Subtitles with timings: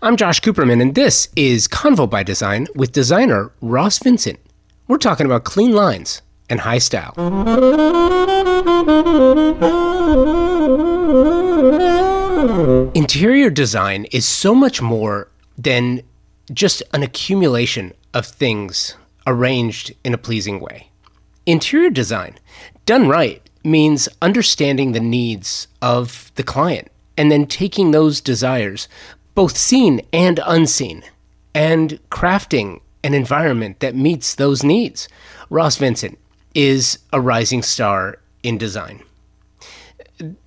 [0.00, 4.38] I'm Josh Cooperman, and this is Convo by Design with designer Ross Vincent.
[4.86, 7.14] We're talking about clean lines and high style.
[12.94, 16.02] Interior design is so much more than
[16.52, 18.94] just an accumulation of things
[19.26, 20.92] arranged in a pleasing way.
[21.44, 22.38] Interior design,
[22.86, 26.88] done right, means understanding the needs of the client
[27.18, 28.88] and then taking those desires,
[29.38, 31.00] both seen and unseen,
[31.54, 35.08] and crafting an environment that meets those needs.
[35.48, 36.18] Ross Vincent
[36.56, 39.00] is a rising star in design.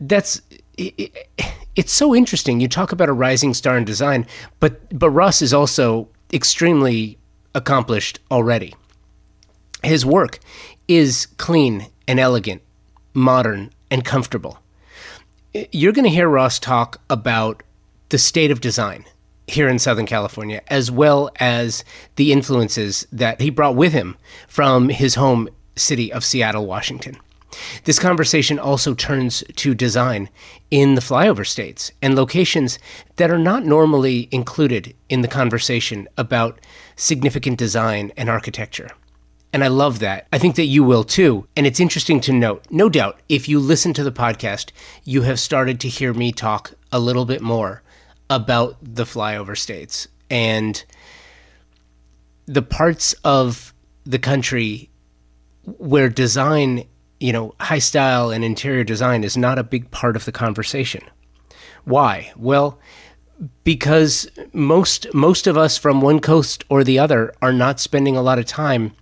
[0.01, 0.41] That's
[0.77, 1.29] it,
[1.77, 2.59] it's so interesting.
[2.59, 4.27] You talk about a rising star in design,
[4.59, 7.17] but but Ross is also extremely
[7.55, 8.75] accomplished already.
[9.83, 10.39] His work
[10.89, 12.61] is clean and elegant,
[13.13, 14.59] modern and comfortable.
[15.71, 17.63] You're going to hear Ross talk about
[18.11, 19.05] the state of design
[19.47, 21.83] here in Southern California, as well as
[22.17, 24.15] the influences that he brought with him
[24.47, 27.17] from his home city of Seattle, Washington.
[27.85, 30.29] This conversation also turns to design
[30.69, 32.79] in the flyover states and locations
[33.15, 36.59] that are not normally included in the conversation about
[36.95, 38.89] significant design and architecture.
[39.53, 40.27] And I love that.
[40.31, 41.47] I think that you will too.
[41.57, 44.71] And it's interesting to note, no doubt, if you listen to the podcast,
[45.03, 47.83] you have started to hear me talk a little bit more
[48.31, 50.85] about the flyover states and
[52.45, 53.73] the parts of
[54.05, 54.89] the country
[55.65, 56.87] where design,
[57.19, 61.03] you know, high style and interior design is not a big part of the conversation.
[61.83, 62.31] Why?
[62.37, 62.79] Well,
[63.65, 68.21] because most most of us from one coast or the other are not spending a
[68.21, 68.93] lot of time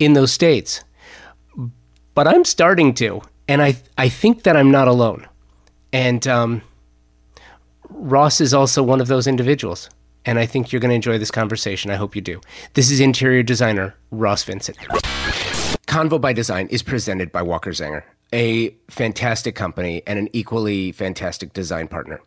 [0.00, 0.82] in those states.
[2.14, 5.28] But I'm starting to, and I I think that I'm not alone.
[5.92, 6.62] And um,
[7.98, 9.88] Ross is also one of those individuals.
[10.26, 11.90] And I think you're going to enjoy this conversation.
[11.90, 12.40] I hope you do.
[12.74, 14.76] This is interior designer Ross Vincent.
[15.86, 18.02] Convo by Design is presented by Walker Zanger,
[18.34, 22.20] a fantastic company and an equally fantastic design partner.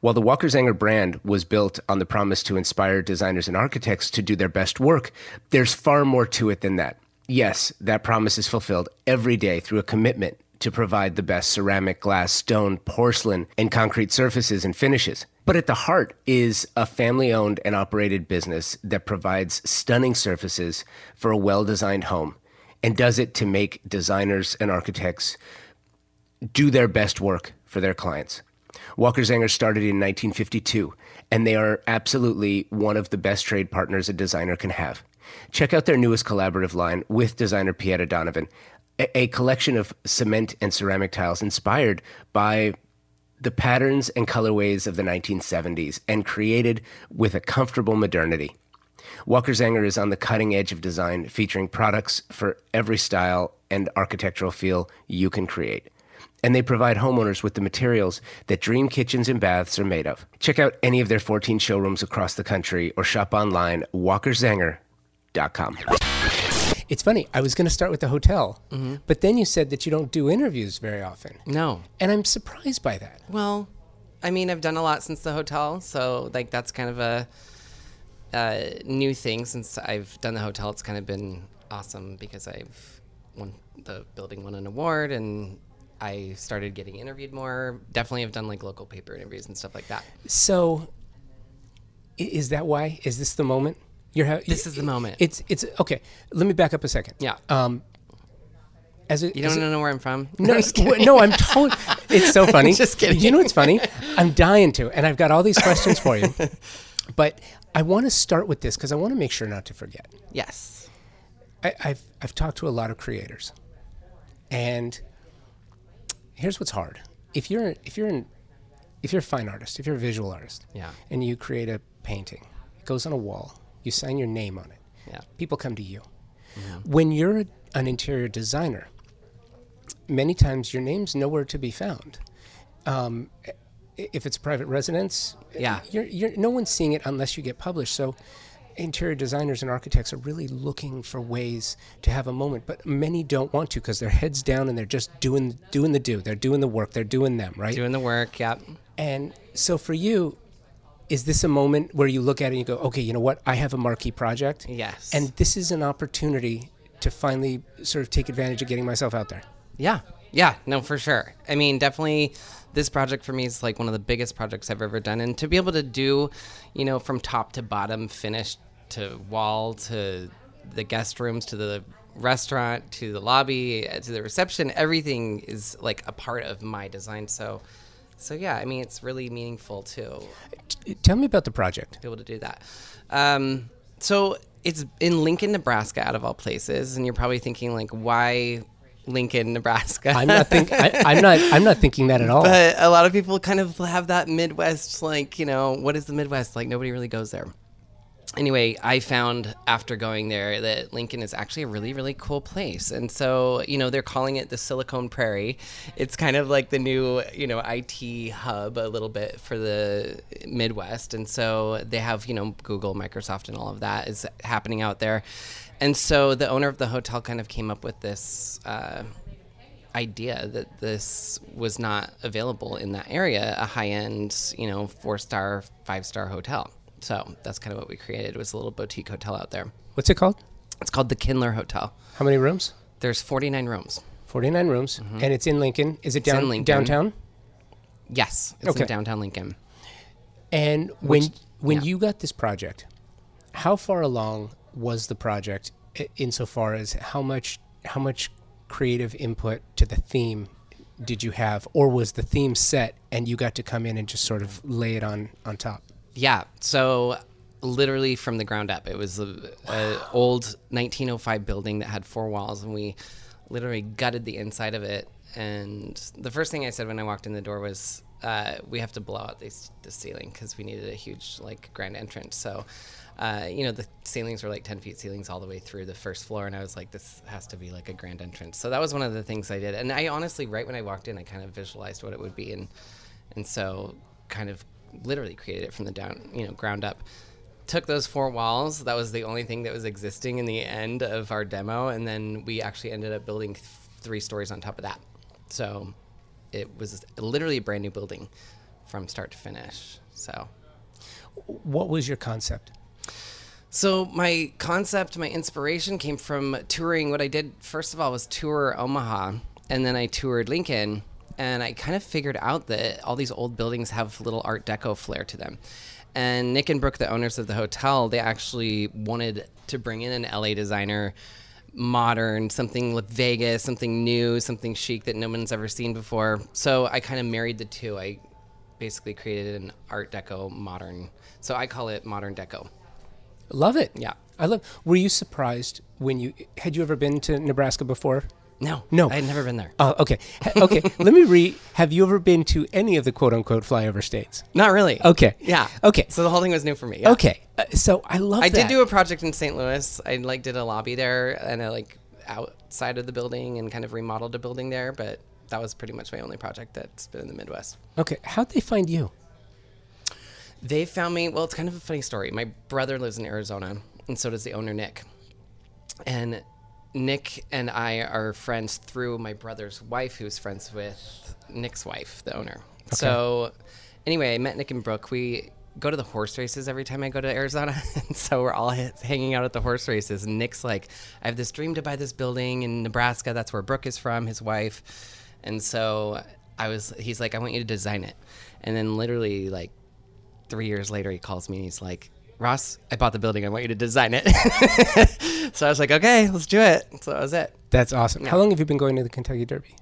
[0.00, 4.10] While the Walker Zanger brand was built on the promise to inspire designers and architects
[4.12, 5.10] to do their best work,
[5.50, 6.98] there's far more to it than that.
[7.26, 12.00] Yes, that promise is fulfilled every day through a commitment to provide the best ceramic,
[12.00, 15.26] glass, stone, porcelain, and concrete surfaces and finishes.
[15.44, 20.84] But at the heart is a family owned and operated business that provides stunning surfaces
[21.14, 22.36] for a well designed home
[22.82, 25.36] and does it to make designers and architects
[26.52, 28.42] do their best work for their clients.
[28.96, 30.92] Walker Zanger started in 1952,
[31.30, 35.02] and they are absolutely one of the best trade partners a designer can have.
[35.50, 38.48] Check out their newest collaborative line with designer Pieta Donovan,
[38.98, 42.74] a, collection of cement and ceramic tiles inspired by
[43.40, 48.56] the patterns and colorways of the 1970s and created with a comfortable modernity.
[49.26, 53.88] Walker Zanger is on the cutting edge of design, featuring products for every style and
[53.96, 55.88] architectural feel you can create.
[56.42, 60.24] And they provide homeowners with the materials that dream kitchens and baths are made of.
[60.38, 65.78] Check out any of their 14 showrooms across the country or shop online walkerzanger.com.
[66.88, 67.28] It's funny.
[67.34, 68.96] I was going to start with the hotel, mm-hmm.
[69.06, 71.36] but then you said that you don't do interviews very often.
[71.46, 71.82] No.
[72.00, 73.20] And I'm surprised by that.
[73.28, 73.68] Well,
[74.22, 77.28] I mean, I've done a lot since the hotel, so like that's kind of a,
[78.32, 80.70] a new thing since I've done the hotel.
[80.70, 83.00] It's kind of been awesome because I've
[83.36, 85.58] won the building won an award and
[86.00, 87.80] I started getting interviewed more.
[87.92, 90.04] Definitely have done like local paper interviews and stuff like that.
[90.26, 90.92] So
[92.16, 92.98] is that why?
[93.04, 93.76] Is this the moment?
[94.12, 95.16] You're ha- this is the moment.
[95.18, 96.00] It's it's okay.
[96.32, 97.14] Let me back up a second.
[97.18, 97.36] Yeah.
[97.48, 97.82] Um,
[99.10, 100.28] as a, you don't know where I'm from?
[100.38, 101.76] No, I'm no, I'm totally.
[102.10, 102.74] It's so funny.
[102.74, 103.18] just kidding.
[103.20, 103.80] You know what's funny?
[104.16, 106.32] I'm dying to, and I've got all these questions for you.
[107.16, 107.40] but
[107.74, 110.08] I want to start with this because I want to make sure not to forget.
[110.32, 110.88] Yes.
[111.64, 113.52] I, I've I've talked to a lot of creators,
[114.50, 115.00] and
[116.34, 117.00] here's what's hard.
[117.34, 118.26] If you're if you're an
[119.02, 121.80] if you're a fine artist, if you're a visual artist, yeah, and you create a
[122.02, 122.46] painting,
[122.78, 124.78] it goes on a wall you sign your name on it.
[125.10, 125.20] Yeah.
[125.36, 126.02] People come to you.
[126.54, 126.90] Mm-hmm.
[126.90, 127.44] When you're
[127.74, 128.88] an interior designer,
[130.08, 132.18] many times your name's nowhere to be found.
[132.86, 133.30] Um,
[133.96, 137.58] if it's a private residence, yeah, you're, you're, no one's seeing it unless you get
[137.58, 137.94] published.
[137.94, 138.14] So,
[138.76, 143.24] interior designers and architects are really looking for ways to have a moment, but many
[143.24, 146.20] don't want to because their heads down and they're just doing doing the do.
[146.20, 146.92] They're doing the work.
[146.92, 147.74] They're doing them right.
[147.74, 148.38] Doing the work.
[148.38, 148.62] Yep.
[148.96, 150.38] And so for you,
[151.08, 153.20] is this a moment where you look at it and you go, okay, you know
[153.20, 153.40] what?
[153.46, 154.66] I have a marquee project.
[154.68, 155.12] Yes.
[155.14, 156.70] And this is an opportunity
[157.00, 159.42] to finally sort of take advantage of getting myself out there.
[159.76, 160.00] Yeah.
[160.30, 161.34] Yeah, no, for sure.
[161.48, 162.34] I mean, definitely
[162.74, 165.20] this project for me is like one of the biggest projects I've ever done.
[165.20, 166.30] And to be able to do,
[166.74, 168.56] you know, from top to bottom, finish
[168.90, 170.30] to wall to
[170.74, 171.82] the guest rooms to the
[172.14, 176.88] restaurant to the lobby uh, to the reception, everything is like a part of my
[176.88, 177.28] design.
[177.28, 177.62] So,
[178.18, 180.20] so yeah, I mean, it's really meaningful to
[180.68, 182.00] T- Tell me about the project.
[182.02, 182.62] be able to do that.
[183.10, 187.90] Um, so it's in Lincoln, Nebraska, out of all places, and you're probably thinking like,
[187.90, 188.62] why
[189.06, 190.10] Lincoln, Nebraska?
[190.10, 192.42] I'm not think I, I'm not I'm not thinking that at all.
[192.42, 196.04] but a lot of people kind of have that Midwest, like you know, what is
[196.04, 196.54] the Midwest?
[196.56, 197.46] Like nobody really goes there.
[198.36, 202.90] Anyway, I found after going there that Lincoln is actually a really, really cool place.
[202.90, 205.56] And so, you know, they're calling it the Silicon Prairie.
[205.96, 210.20] It's kind of like the new, you know, IT hub a little bit for the
[210.46, 211.14] Midwest.
[211.14, 214.98] And so they have, you know, Google, Microsoft, and all of that is happening out
[214.98, 215.22] there.
[215.80, 218.60] And so the owner of the hotel kind of came up with this.
[218.64, 219.04] Uh,
[219.94, 225.64] idea that this was not available in that area a high-end you know four star
[225.84, 229.34] five star hotel so that's kind of what we created was a little boutique hotel
[229.36, 230.36] out there What's it called?
[230.80, 232.72] it's called the kindler hotel How many rooms?
[233.00, 235.96] there's 49 rooms 49 rooms, and it's in Lincoln.
[236.02, 236.36] Is it Mm-hmm.
[236.36, 236.64] down Lincoln.
[236.74, 237.12] downtown?
[238.10, 238.82] yes it's Okay.
[238.82, 239.54] in downtown lincoln
[240.52, 241.22] And when
[241.60, 241.82] when yeah.
[241.84, 242.86] you got this project,
[243.52, 245.72] how far along was the project
[246.16, 248.30] insofar as how much how much
[248.68, 250.48] creative input to the theme
[251.04, 254.08] did you have, or was the theme set and you got to come in and
[254.08, 255.82] just sort of lay it on on top?
[256.18, 256.44] Yeah.
[256.58, 257.16] So
[257.60, 262.28] literally from the ground up, it was an a old 1905 building that had four
[262.28, 262.96] walls, and we
[263.50, 265.08] literally gutted the inside of it.
[265.36, 268.80] And the first thing I said when I walked in the door was, uh, "We
[268.80, 272.36] have to blow out this the ceiling because we needed a huge like grand entrance."
[272.36, 272.66] So.
[273.18, 275.92] Uh, you know the ceilings were like 10 feet ceilings all the way through the
[275.92, 278.70] first floor and i was like this has to be like a grand entrance so
[278.70, 281.08] that was one of the things i did and i honestly right when i walked
[281.08, 282.68] in i kind of visualized what it would be and
[283.34, 283.92] and so
[284.28, 284.64] kind of
[285.04, 287.02] literally created it from the down you know ground up.
[287.66, 288.84] Took those four walls.
[288.84, 291.88] That was the only thing that was existing in the end of our demo.
[291.88, 293.64] And then we actually ended up building th-
[294.00, 295.00] three stories on top of that.
[295.50, 295.92] So
[296.50, 298.28] it was literally a brand new building
[298.86, 299.98] from start to finish.
[300.14, 300.48] So
[301.44, 302.72] What was your concept?
[303.70, 307.10] So my concept, my inspiration came from touring.
[307.10, 309.32] What I did first of all was tour Omaha,
[309.68, 311.02] and then I toured Lincoln,
[311.38, 314.96] and I kind of figured out that all these old buildings have little Art Deco
[314.96, 315.58] flair to them.
[316.14, 320.24] And Nick and Brooke, the owners of the hotel, they actually wanted to bring in
[320.24, 321.14] an LA designer,
[321.72, 326.40] modern, something like Vegas, something new, something chic that no one's ever seen before.
[326.52, 327.98] So I kind of married the two.
[327.98, 328.18] I
[328.78, 331.10] basically created an Art Deco modern.
[331.40, 332.68] So I call it modern Deco.
[333.50, 333.92] Love it.
[333.94, 334.14] Yeah.
[334.38, 334.62] I love.
[334.84, 338.24] Were you surprised when you had you ever been to Nebraska before?
[338.60, 339.08] No, No.
[339.08, 339.72] I had never been there.
[339.78, 340.18] Oh, okay.
[340.56, 340.82] Okay.
[340.98, 341.56] Let me re.
[341.74, 344.42] Have you ever been to any of the quote unquote flyover states?
[344.52, 345.00] Not really.
[345.00, 345.36] Okay.
[345.38, 345.68] Yeah.
[345.84, 346.06] Okay.
[346.08, 346.98] So the whole thing was new for me.
[347.02, 347.12] Yeah.
[347.12, 347.40] Okay.
[347.56, 348.42] Uh, so I love.
[348.42, 348.56] I that.
[348.56, 349.56] did do a project in St.
[349.56, 350.00] Louis.
[350.04, 353.84] I like did a lobby there and I like outside of the building and kind
[353.84, 355.20] of remodeled a building there, but
[355.50, 357.78] that was pretty much my only project that's been in the Midwest.
[357.96, 358.16] Okay.
[358.24, 359.12] How'd they find you?
[360.62, 361.28] They found me.
[361.28, 362.30] Well, it's kind of a funny story.
[362.32, 363.76] My brother lives in Arizona,
[364.08, 365.04] and so does the owner Nick.
[366.06, 366.42] And
[366.94, 372.36] Nick and I are friends through my brother's wife, who's friends with Nick's wife, the
[372.36, 372.60] owner.
[372.92, 373.52] So,
[374.06, 375.10] anyway, I met Nick and Brooke.
[375.10, 378.52] We go to the horse races every time I go to Arizona, and so we're
[378.54, 380.24] all h- hanging out at the horse races.
[380.24, 380.88] And Nick's like,
[381.22, 383.34] "I have this dream to buy this building in Nebraska.
[383.34, 384.82] That's where Brooke is from, his wife."
[385.44, 386.22] And so
[386.58, 388.14] I was, he's like, "I want you to design it."
[388.62, 389.70] And then literally like
[390.48, 393.44] three years later, he calls me and he's like, Ross, I bought the building.
[393.44, 394.24] I want you to design it.
[395.58, 396.86] so I was like, okay, let's do it.
[397.02, 397.52] So that was it.
[397.70, 398.24] That's awesome.
[398.24, 399.74] How long have you been going to the Kentucky Derby?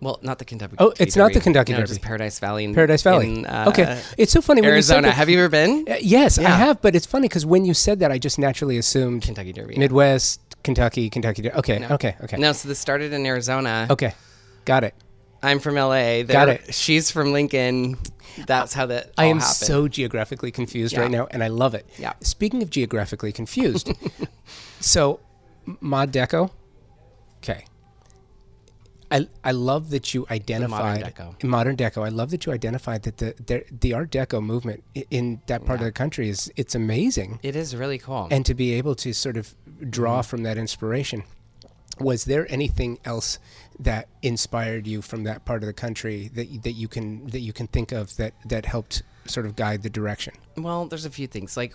[0.00, 0.76] Well, not the Kentucky.
[0.78, 1.88] Oh, it's not the Kentucky no, Derby.
[1.88, 2.64] just Paradise Valley.
[2.64, 3.38] In, Paradise Valley.
[3.38, 4.00] in, uh, okay.
[4.16, 5.08] It's so funny when you Arizona.
[5.08, 5.86] that- Have you ever been?
[5.90, 8.76] Uh, yes, I have, but it's funny because when you said that, I just naturally
[8.78, 9.74] assumed Kentucky Derby.
[9.74, 9.80] yeah.
[9.80, 11.42] Midwest, Kentucky, Kentucky.
[11.42, 11.84] Der- Okay.
[11.90, 12.14] Okay.
[12.22, 12.36] Okay.
[12.36, 13.86] No, so this started in Arizona.
[13.90, 14.12] Okay.
[14.66, 14.94] Got it.
[15.42, 16.22] I'm from LA.
[16.22, 16.74] Got They're- it.
[16.74, 17.96] She's from Lincoln.
[18.46, 19.12] That's how that.
[19.18, 19.54] I am happened.
[19.56, 21.00] so geographically confused Yeah.
[21.02, 21.88] right now, and I love it.
[21.98, 22.12] Yeah.
[22.20, 23.92] Speaking of geographically confused,
[24.80, 25.20] so
[25.80, 26.50] Mod Deco.
[27.42, 27.64] Okay.
[29.10, 31.42] I, I love that you identified Deco.
[31.42, 32.04] modern deco.
[32.04, 35.80] I love that you identified that the the, the Art Deco movement in that part
[35.80, 38.28] of the country is it's amazing, It is really cool.
[38.30, 39.54] and to be able to sort of
[39.88, 40.28] draw mm-hmm.
[40.28, 41.24] from that inspiration.
[41.98, 43.38] Was there anything else
[43.80, 47.52] that inspired you from that part of the country that that you can that you
[47.52, 50.34] can think of that that helped sort of guide the direction?
[50.56, 51.56] Well, there's a few things.
[51.56, 51.74] Like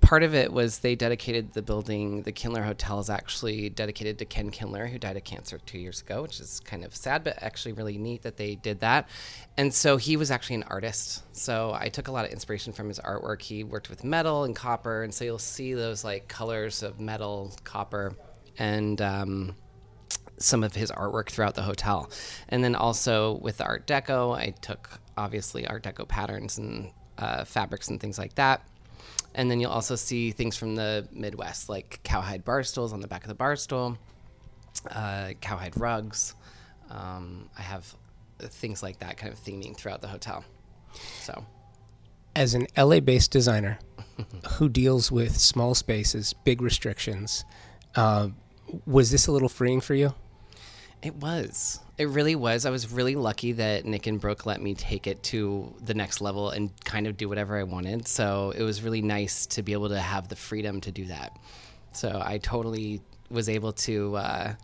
[0.00, 2.22] part of it was they dedicated the building.
[2.22, 6.00] The Kindler Hotel is actually dedicated to Ken Kindler, who died of cancer two years
[6.00, 9.08] ago, which is kind of sad, but actually really neat that they did that.
[9.56, 11.22] And so he was actually an artist.
[11.36, 13.42] So I took a lot of inspiration from his artwork.
[13.42, 17.52] He worked with metal and copper, and so you'll see those like colors of metal,
[17.64, 18.14] copper,
[18.58, 19.54] and um,
[20.40, 22.10] some of his artwork throughout the hotel.
[22.48, 27.88] And then also with Art Deco, I took obviously Art Deco patterns and uh, fabrics
[27.88, 28.66] and things like that.
[29.34, 33.06] And then you'll also see things from the Midwest, like cowhide bar stools on the
[33.06, 33.96] back of the bar stool,
[34.90, 36.34] uh, cowhide rugs.
[36.90, 37.94] Um, I have
[38.40, 40.44] things like that kind of theming throughout the hotel.
[41.20, 41.44] So,
[42.34, 43.78] As an LA based designer
[44.52, 47.44] who deals with small spaces, big restrictions,
[47.94, 48.28] uh,
[48.86, 50.14] was this a little freeing for you?
[51.02, 51.80] It was.
[51.96, 52.66] It really was.
[52.66, 56.20] I was really lucky that Nick and Brooke let me take it to the next
[56.20, 58.06] level and kind of do whatever I wanted.
[58.06, 61.38] So it was really nice to be able to have the freedom to do that.
[61.92, 64.54] So I totally was able to uh,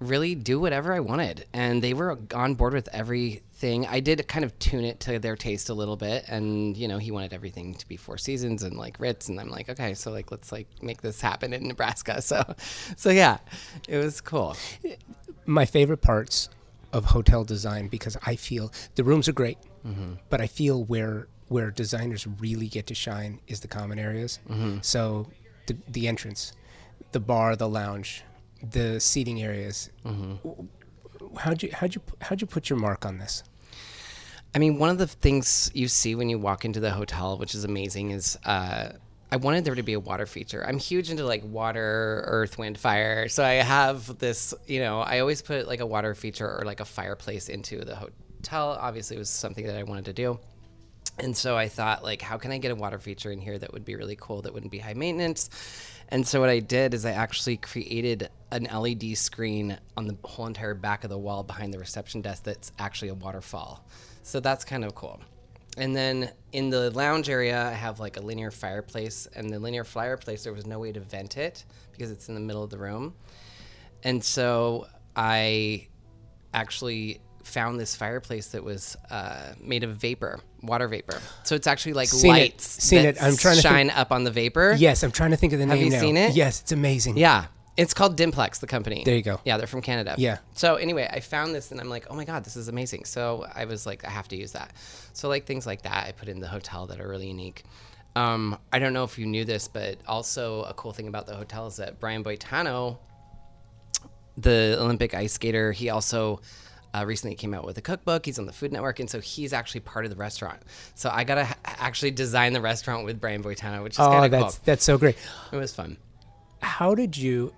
[0.00, 1.46] really do whatever I wanted.
[1.52, 3.86] And they were on board with everything.
[3.86, 6.24] I did kind of tune it to their taste a little bit.
[6.28, 9.28] And, you know, he wanted everything to be Four Seasons and like Ritz.
[9.28, 12.20] And I'm like, okay, so like, let's like make this happen in Nebraska.
[12.26, 12.42] So,
[12.96, 13.38] so yeah,
[13.88, 14.56] it was cool.
[15.44, 16.48] my favorite parts
[16.92, 20.14] of hotel design because I feel the rooms are great, mm-hmm.
[20.28, 24.40] but I feel where where designers really get to shine is the common areas.
[24.48, 24.78] Mm-hmm.
[24.80, 25.28] So
[25.66, 26.52] the the entrance,
[27.12, 28.24] the bar, the lounge,
[28.70, 29.90] the seating areas.
[31.38, 33.42] How'd you how'd you how'd you put your mark on this?
[34.54, 37.54] I mean, one of the things you see when you walk into the hotel, which
[37.54, 38.92] is amazing, is uh,
[39.30, 40.64] I wanted there to be a water feature.
[40.66, 43.28] I'm huge into like water, earth, wind, fire.
[43.28, 46.80] So I have this, you know, I always put like a water feature or like
[46.80, 48.78] a fireplace into the hotel.
[48.80, 50.38] Obviously, it was something that I wanted to do.
[51.18, 53.72] And so I thought, like, how can I get a water feature in here that
[53.72, 55.50] would be really cool, that wouldn't be high maintenance?
[56.08, 60.46] And so what I did is I actually created an LED screen on the whole
[60.46, 63.84] entire back of the wall behind the reception desk that's actually a waterfall.
[64.22, 65.20] So that's kind of cool.
[65.78, 69.84] And then in the lounge area, I have like a linear fireplace, and the linear
[69.84, 72.78] fireplace, there was no way to vent it because it's in the middle of the
[72.78, 73.14] room.
[74.02, 75.88] And so I
[76.54, 81.20] actually found this fireplace that was uh, made of vapor, water vapor.
[81.44, 82.38] So it's actually like Seen it.
[82.38, 83.22] lights Seen that it.
[83.22, 84.74] I'm trying to think- shine up on the vapor.
[84.78, 86.00] Yes, I'm trying to think of the name Have you now.
[86.00, 86.34] seen it?
[86.34, 87.16] Yes, it's amazing.
[87.18, 87.46] Yeah.
[87.76, 89.02] It's called Dimplex, the company.
[89.04, 89.38] There you go.
[89.44, 90.14] Yeah, they're from Canada.
[90.16, 90.38] Yeah.
[90.54, 93.04] So anyway, I found this and I'm like, oh my god, this is amazing.
[93.04, 94.72] So I was like, I have to use that.
[95.12, 97.64] So like things like that, I put in the hotel that are really unique.
[98.14, 101.34] Um, I don't know if you knew this, but also a cool thing about the
[101.34, 102.96] hotel is that Brian Boitano,
[104.38, 106.40] the Olympic ice skater, he also
[106.94, 108.24] uh, recently came out with a cookbook.
[108.24, 110.62] He's on the Food Network, and so he's actually part of the restaurant.
[110.94, 114.24] So I gotta ha- actually design the restaurant with Brian Boitano, which is Oh, kind
[114.24, 114.62] of that's cool.
[114.64, 115.16] that's so great.
[115.52, 115.98] It was fun.
[116.62, 117.52] How did you?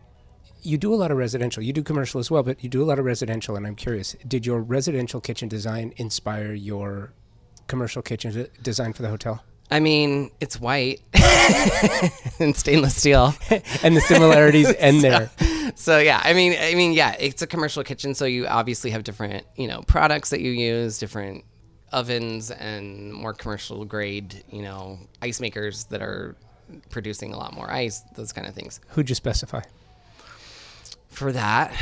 [0.63, 1.63] You do a lot of residential.
[1.63, 3.57] You do commercial as well, but you do a lot of residential.
[3.57, 7.13] And I'm curious, did your residential kitchen design inspire your
[7.67, 9.45] commercial kitchen design for the hotel?
[9.71, 11.03] I mean, it's white
[12.41, 13.35] and stainless steel.
[13.83, 15.31] and the similarities end there.
[15.75, 19.05] So yeah, I mean, I mean, yeah, it's a commercial kitchen, so you obviously have
[19.05, 21.45] different, you know, products that you use, different
[21.93, 26.37] ovens and more commercial grade, you know, ice makers that are
[26.91, 28.81] producing a lot more ice, those kind of things.
[28.89, 29.63] Who'd you specify?
[31.09, 31.75] For that,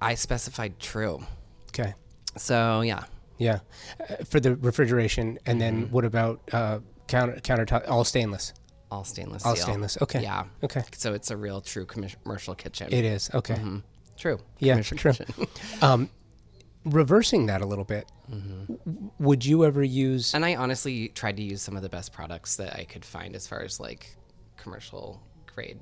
[0.00, 1.24] I specified true.
[1.68, 1.94] Okay.
[2.36, 3.04] So yeah,
[3.38, 3.60] Yeah.
[4.00, 5.80] Uh, for the refrigeration, and Mm-hmm.
[5.80, 7.88] then what about uh, counter countertop?
[7.88, 8.52] All stainless.
[8.90, 9.64] all stainless All steel.
[9.66, 9.98] stainless.
[10.02, 10.22] Okay.
[10.22, 10.44] Yeah.
[10.62, 10.82] Okay.
[10.96, 12.88] So it's a real true commer- commercial kitchen.
[12.92, 13.30] It is.
[13.34, 13.58] Okay.
[14.16, 14.38] True.
[14.58, 14.74] Yeah.
[14.74, 15.12] Commercial True.
[15.12, 15.46] kitchen.
[15.82, 16.08] um,
[16.84, 18.78] reversing that a little bit, w-
[19.18, 20.34] would you ever use?
[20.34, 23.34] And I honestly tried to use some of the best products that I could find
[23.34, 24.16] as far as like
[24.56, 25.20] commercial
[25.52, 25.80] grade,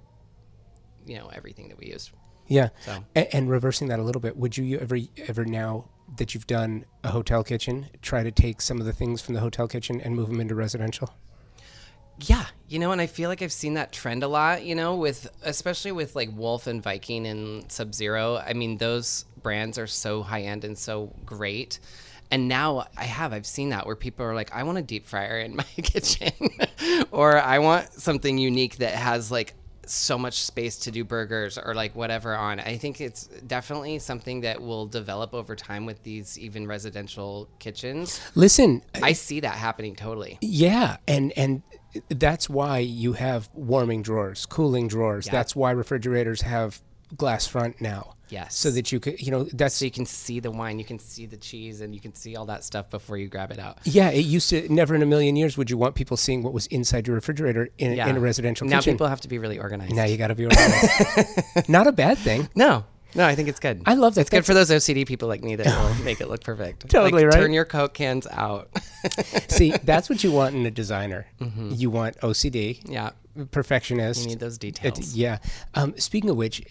[1.06, 2.10] you know, everything that we use.
[2.52, 2.68] Yeah.
[2.84, 6.46] So- A- and reversing that a little bit, would you ever ever now that you've
[6.46, 10.00] done a hotel kitchen try to take some of the things from the hotel kitchen
[10.00, 11.14] and move them into residential?
[12.20, 14.94] Yeah, you know, and I feel like I've seen that trend a lot, you know,
[14.96, 18.36] with especially with like Wolf and Viking and Sub Zero.
[18.36, 21.80] I mean, those brands are so high end and so great.
[22.30, 25.06] And now I have, I've seen that where people are like, I want a deep
[25.06, 26.32] fryer in my kitchen,
[27.10, 29.54] or I want something unique that has like
[29.92, 32.60] so much space to do burgers or like whatever on.
[32.60, 38.20] I think it's definitely something that will develop over time with these even residential kitchens.
[38.34, 40.38] Listen, I see that happening totally.
[40.40, 41.62] Yeah, and and
[42.08, 45.26] that's why you have warming drawers, cooling drawers.
[45.26, 46.80] That's why refrigerators have
[47.16, 48.14] glass front now.
[48.28, 48.56] Yes.
[48.56, 50.98] So that you could, you know, that's so you can see the wine, you can
[50.98, 53.78] see the cheese, and you can see all that stuff before you grab it out.
[53.84, 54.08] yeah.
[54.08, 56.66] It used to never in a million years would you want people seeing what was
[56.68, 58.08] inside your refrigerator in, Yeah.
[58.08, 58.94] in a residential now kitchen.
[58.94, 59.94] people have to be really organized.
[59.94, 61.68] now you got to be organized.
[61.68, 62.48] Not a bad thing.
[62.54, 63.82] No, no, I think it's good.
[63.86, 64.22] I love that.
[64.22, 66.88] It's good for those OCD people like me that will make it look perfect.
[66.88, 67.40] Totally like, right.
[67.40, 68.68] Turn your Coke cans out.
[69.48, 71.26] See, that's what you want in a designer.
[71.70, 73.10] You want OCD, yeah,
[73.50, 74.20] perfectionist.
[74.20, 74.28] Mm-hmm.
[74.28, 75.14] you need those It- details.
[75.14, 75.38] yeah.
[75.74, 76.62] Um, speaking of which,